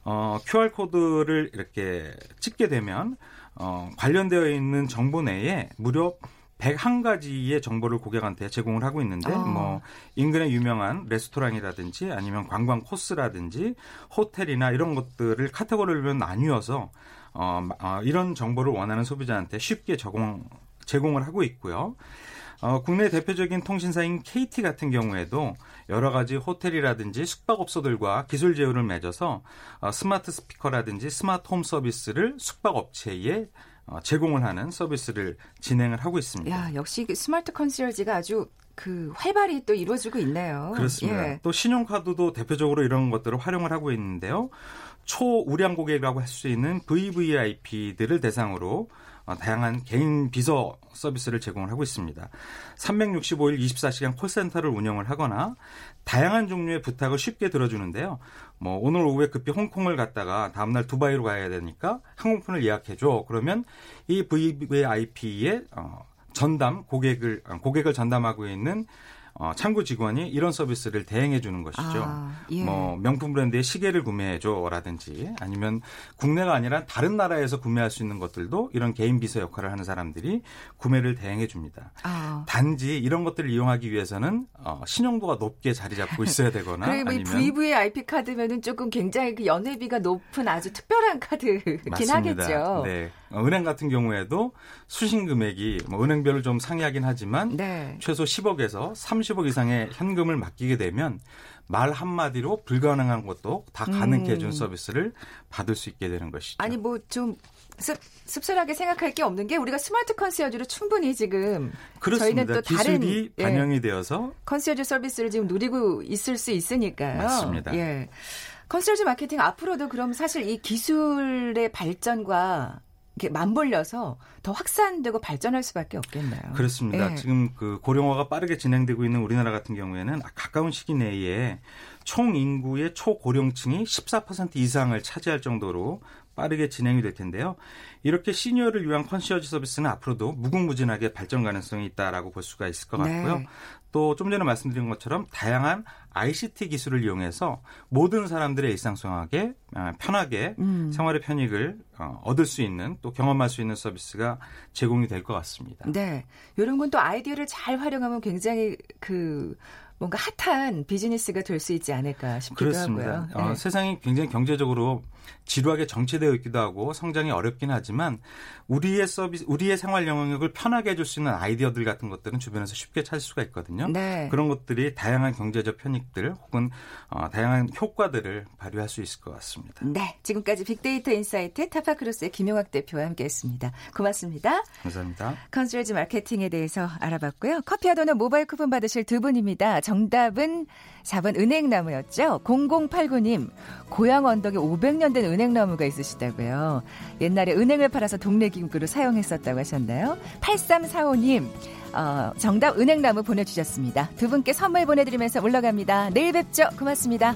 어, 0.03 0.37
QR 0.45 0.71
코드를 0.71 1.51
이렇게 1.53 2.11
찍게 2.41 2.67
되면 2.67 3.15
어, 3.55 3.89
관련되어 3.97 4.49
있는 4.49 4.89
정보 4.89 5.21
내에 5.21 5.69
무려 5.77 6.15
101가지의 6.57 7.61
정보를 7.61 7.99
고객한테 7.99 8.49
제공을 8.49 8.83
하고 8.83 9.01
있는데 9.01 9.31
어. 9.31 9.45
뭐 9.45 9.81
인근의 10.15 10.51
유명한 10.51 11.05
레스토랑이라든지 11.07 12.11
아니면 12.11 12.49
관광 12.49 12.81
코스라든지 12.81 13.75
호텔이나 14.15 14.71
이런 14.71 14.93
것들을 14.93 15.49
카테고리로 15.51 16.15
나뉘어서 16.15 16.91
어, 17.33 17.67
어, 17.79 17.99
이런 18.03 18.35
정보를 18.35 18.71
원하는 18.71 19.03
소비자한테 19.03 19.59
쉽게 19.59 19.97
적용 19.97 20.45
제공을 20.85 21.25
하고 21.25 21.43
있고요. 21.43 21.95
어, 22.61 22.81
국내 22.81 23.09
대표적인 23.09 23.63
통신사인 23.63 24.21
KT 24.21 24.61
같은 24.61 24.89
경우에도 24.89 25.53
여러 25.89 26.11
가지 26.11 26.37
호텔이라든지 26.37 27.25
숙박업소들과 27.25 28.25
기술 28.27 28.55
제휴를 28.55 28.83
맺어서 28.83 29.43
어, 29.79 29.91
스마트 29.91 30.31
스피커라든지 30.31 31.09
스마트 31.09 31.49
홈 31.49 31.63
서비스를 31.63 32.35
숙박업체에 32.37 33.47
어, 33.85 33.99
제공을 34.01 34.45
하는 34.45 34.71
서비스를 34.71 35.37
진행을 35.59 35.97
하고 35.97 36.17
있습니다. 36.17 36.55
야, 36.55 36.73
역시 36.73 37.05
그 37.05 37.15
스마트 37.15 37.51
컨시어지가 37.51 38.15
아주 38.15 38.47
그 38.75 39.11
활발히 39.15 39.65
또 39.65 39.73
이루어지고 39.73 40.19
있네요. 40.19 40.71
그렇습니다. 40.75 41.27
예. 41.27 41.39
또 41.43 41.51
신용카드도 41.51 42.33
대표적으로 42.33 42.83
이런 42.83 43.11
것들을 43.11 43.37
활용을 43.37 43.71
하고 43.71 43.91
있는데요. 43.91 44.49
초우량 45.05 45.75
고객이라고 45.75 46.19
할 46.21 46.27
수 46.27 46.47
있는 46.47 46.79
VVIP들을 46.85 48.19
대상으로 48.21 48.89
어, 49.25 49.35
다양한 49.35 49.83
개인 49.83 50.31
비서 50.31 50.77
서비스를 50.91 51.39
제공을 51.39 51.71
하고 51.71 51.81
있습니다. 51.83 52.29
365일 52.77 53.57
24시간 53.59 54.17
콜센터를 54.17 54.69
운영을 54.69 55.09
하거나 55.09 55.55
다양한 56.03 56.49
종류의 56.49 56.81
부탁을 56.81 57.17
쉽게 57.17 57.49
들어주는데요. 57.49 58.19
뭐 58.57 58.77
오늘 58.81 59.05
오후에 59.05 59.29
급히 59.29 59.51
홍콩을 59.51 59.95
갔다가 59.95 60.51
다음날 60.51 60.87
두바이로 60.87 61.23
가야 61.23 61.47
되니까 61.49 62.01
항공편을 62.15 62.65
예약해줘. 62.65 63.25
그러면 63.27 63.63
이 64.07 64.23
VVIP의 64.23 65.65
어, 65.71 66.05
전담 66.33 66.83
고객을 66.83 67.43
어, 67.47 67.57
고객을 67.59 67.93
전담하고 67.93 68.47
있는 68.47 68.85
어, 69.35 69.51
창구 69.55 69.83
직원이 69.83 70.27
이런 70.29 70.51
서비스를 70.51 71.05
대행해 71.05 71.41
주는 71.41 71.63
것이죠. 71.63 72.03
아, 72.05 72.45
예. 72.51 72.63
뭐 72.63 72.95
명품 72.97 73.33
브랜드의 73.33 73.63
시계를 73.63 74.03
구매해 74.03 74.37
줘라든지 74.37 75.33
아니면 75.39 75.81
국내가 76.17 76.53
아니라 76.53 76.85
다른 76.85 77.17
나라에서 77.17 77.59
구매할 77.59 77.89
수 77.89 78.03
있는 78.03 78.19
것들도 78.19 78.69
이런 78.73 78.93
개인 78.93 79.19
비서 79.19 79.39
역할을 79.39 79.71
하는 79.71 79.83
사람들이 79.83 80.43
구매를 80.77 81.15
대행해 81.15 81.47
줍니다. 81.47 81.91
아. 82.03 82.45
단지 82.47 82.97
이런 82.99 83.23
것들을 83.23 83.49
이용하기 83.49 83.91
위해서는 83.91 84.45
어, 84.59 84.81
신용도가 84.85 85.37
높게 85.39 85.73
자리 85.73 85.95
잡고 85.95 86.23
있어야 86.23 86.51
되거나 86.51 86.85
그리고 86.91 87.09
아니면 87.09 87.23
VVIP 87.25 88.05
카드면은 88.05 88.61
조금 88.61 88.91
굉장히 88.91 89.33
그 89.33 89.45
연회비가 89.47 89.99
높은 89.99 90.47
아주 90.47 90.71
특별한 90.71 91.19
카드긴 91.19 91.79
맞습니다. 91.89 92.15
하겠죠. 92.17 92.83
네. 92.85 93.11
어, 93.33 93.45
은행 93.45 93.63
같은 93.63 93.89
경우에도 93.89 94.53
수신 94.87 95.25
금액이 95.25 95.81
뭐 95.89 96.03
은행별로 96.03 96.41
좀 96.41 96.59
상이하긴 96.59 97.03
하지만 97.03 97.57
네. 97.57 97.97
최소 97.99 98.23
10억에서 98.23 98.93
30억 98.93 99.47
이상의 99.47 99.89
현금을 99.91 100.37
맡기게 100.37 100.77
되면 100.77 101.19
말 101.67 101.91
한마디로 101.91 102.63
불가능한 102.65 103.25
것도 103.25 103.65
다 103.73 103.85
가능해 103.85 104.37
준 104.37 104.49
음. 104.49 104.51
서비스를 104.51 105.13
받을 105.49 105.75
수 105.75 105.89
있게 105.89 106.09
되는 106.09 106.29
것이죠. 106.29 106.57
아니 106.59 106.77
뭐좀 106.77 107.37
씁쓸하게 108.25 108.73
생각할 108.73 109.13
게 109.13 109.23
없는 109.23 109.47
게 109.47 109.57
우리가 109.57 109.77
스마트 109.77 110.13
컨시어지로 110.13 110.65
충분히 110.65 111.15
지금 111.15 111.71
그렇습니다. 111.99 112.45
저희는 112.45 112.53
또 112.53 112.61
다른 112.61 113.29
반영이 113.37 113.75
예, 113.75 113.81
되어서 113.81 114.33
컨시어지 114.45 114.83
서비스를 114.83 115.31
지금 115.31 115.47
누리고 115.47 116.03
있을 116.03 116.37
수 116.37 116.51
있으니까요. 116.51 117.17
맞습니다. 117.17 117.73
예. 117.75 118.09
컨시어지 118.69 119.03
마케팅 119.03 119.39
앞으로도 119.39 119.89
그럼 119.89 120.13
사실 120.13 120.47
이 120.47 120.57
기술의 120.57 121.71
발전과 121.71 122.81
이렇게 123.15 123.31
맞물려서 123.31 124.17
더 124.41 124.51
확산되고 124.51 125.21
발전할 125.21 125.61
수밖에 125.63 125.97
없겠네요. 125.97 126.41
그렇습니다. 126.55 127.09
네. 127.09 127.15
지금 127.15 127.53
그 127.53 127.79
고령화가 127.81 128.27
빠르게 128.27 128.57
진행되고 128.57 129.05
있는 129.05 129.21
우리나라 129.21 129.51
같은 129.51 129.75
경우에는 129.75 130.19
가까운 130.33 130.71
시기 130.71 130.95
내에 130.95 131.59
총 132.03 132.35
인구의 132.35 132.95
초고령층이 132.95 133.83
14% 133.83 134.55
이상을 134.55 135.01
차지할 135.03 135.41
정도로 135.41 136.01
빠르게 136.35 136.67
진행이 136.69 137.03
될 137.03 137.13
텐데요. 137.13 137.55
이렇게 138.01 138.31
시니어를 138.31 138.87
위한 138.87 139.05
컨시어지 139.05 139.47
서비스는 139.47 139.89
앞으로도 139.91 140.31
무궁무진하게 140.33 141.13
발전 141.13 141.43
가능성이 141.43 141.85
있다라고 141.85 142.31
볼 142.31 142.41
수가 142.41 142.67
있을 142.67 142.87
것 142.87 142.97
같고요. 142.97 143.37
네. 143.39 143.47
또좀 143.91 144.31
전에 144.31 144.43
말씀드린 144.43 144.89
것처럼 144.89 145.27
다양한 145.31 145.85
ICT 146.13 146.69
기술을 146.69 147.03
이용해서 147.03 147.61
모든 147.89 148.27
사람들의 148.27 148.69
일상생활에 148.71 149.53
아, 149.75 149.93
편하게 149.99 150.55
음. 150.59 150.91
생활의 150.91 151.21
편익을 151.21 151.79
어, 151.99 152.21
얻을 152.23 152.45
수 152.45 152.61
있는 152.61 152.97
또 153.01 153.11
경험할 153.11 153.49
수 153.49 153.61
있는 153.61 153.75
서비스가 153.75 154.37
제공이 154.73 155.07
될 155.07 155.23
것 155.23 155.33
같습니다. 155.33 155.85
네. 155.91 156.25
이런 156.57 156.77
건 156.77 156.89
또 156.91 156.99
아이디어를 156.99 157.47
잘 157.47 157.77
활용하면 157.77 158.21
굉장히 158.21 158.77
그 158.99 159.55
뭔가 159.97 160.17
핫한 160.37 160.85
비즈니스가 160.85 161.41
될 161.41 161.59
수 161.59 161.73
있지 161.73 161.91
않을까 161.93 162.39
싶기도 162.39 162.65
그렇습니다. 162.71 163.21
하고요. 163.31 163.45
어, 163.45 163.49
네. 163.49 163.55
세상이 163.55 163.99
굉장히 164.01 164.29
경제적으로 164.29 165.01
지루하게 165.45 165.87
정체되어 165.87 166.33
있기도 166.35 166.59
하고 166.59 166.93
성장이 166.93 167.31
어렵긴 167.31 167.71
하지만 167.71 168.19
우리의 168.67 169.07
서비스, 169.07 169.43
우리의 169.47 169.77
생활 169.77 170.07
영역을 170.07 170.53
편하게 170.53 170.91
해줄 170.91 171.05
수 171.05 171.19
있는 171.19 171.33
아이디어들 171.33 171.83
같은 171.83 172.09
것들은 172.09 172.39
주변에서 172.39 172.73
쉽게 172.73 173.03
찾을 173.03 173.19
수가 173.19 173.41
있거든요. 173.43 173.87
네. 173.87 174.27
그런 174.31 174.47
것들이 174.47 174.95
다양한 174.95 175.33
경제적 175.33 175.77
편익들 175.77 176.33
혹은 176.33 176.69
어, 177.09 177.29
다양한 177.29 177.69
효과들을 177.79 178.45
발휘할 178.57 178.89
수 178.89 179.01
있을 179.01 179.21
것 179.21 179.31
같습니다. 179.35 179.85
네, 179.85 180.17
지금까지 180.23 180.63
빅데이터 180.63 181.11
인사이트 181.11 181.69
타파크로스의 181.69 182.31
김용학 182.31 182.71
대표와 182.71 183.05
함께했습니다. 183.05 183.71
고맙습니다. 183.95 184.63
감사합니다. 184.81 185.35
컨시어지 185.51 185.93
마케팅에 185.93 186.49
대해서 186.49 186.89
알아봤고요. 186.99 187.61
커피와 187.65 187.95
도넛 187.95 188.17
모바일 188.17 188.45
쿠폰 188.45 188.69
받으실 188.69 189.03
두 189.03 189.19
분입니다. 189.19 189.81
정답은 189.81 190.67
4번 191.03 191.37
은행나무였죠. 191.37 192.39
0089님, 192.43 193.49
고향 193.89 194.25
언덕에 194.25 194.57
500년 194.57 195.13
된 195.13 195.25
은행나무가 195.25 195.85
있으시다고요. 195.85 196.83
옛날에 197.21 197.53
은행을 197.53 197.89
팔아서 197.89 198.17
동네 198.17 198.49
기구로 198.49 198.87
사용했었다고 198.87 199.59
하셨나요? 199.59 200.17
8345님, 200.41 201.47
어, 201.93 202.31
정답 202.37 202.79
은행나무 202.79 203.23
보내주셨습니다. 203.23 204.09
두 204.17 204.29
분께 204.29 204.53
선물 204.53 204.85
보내드리면서 204.85 205.41
올라갑니다. 205.43 206.11
내일 206.11 206.31
뵙죠. 206.31 206.69
고맙습니다. 206.77 207.35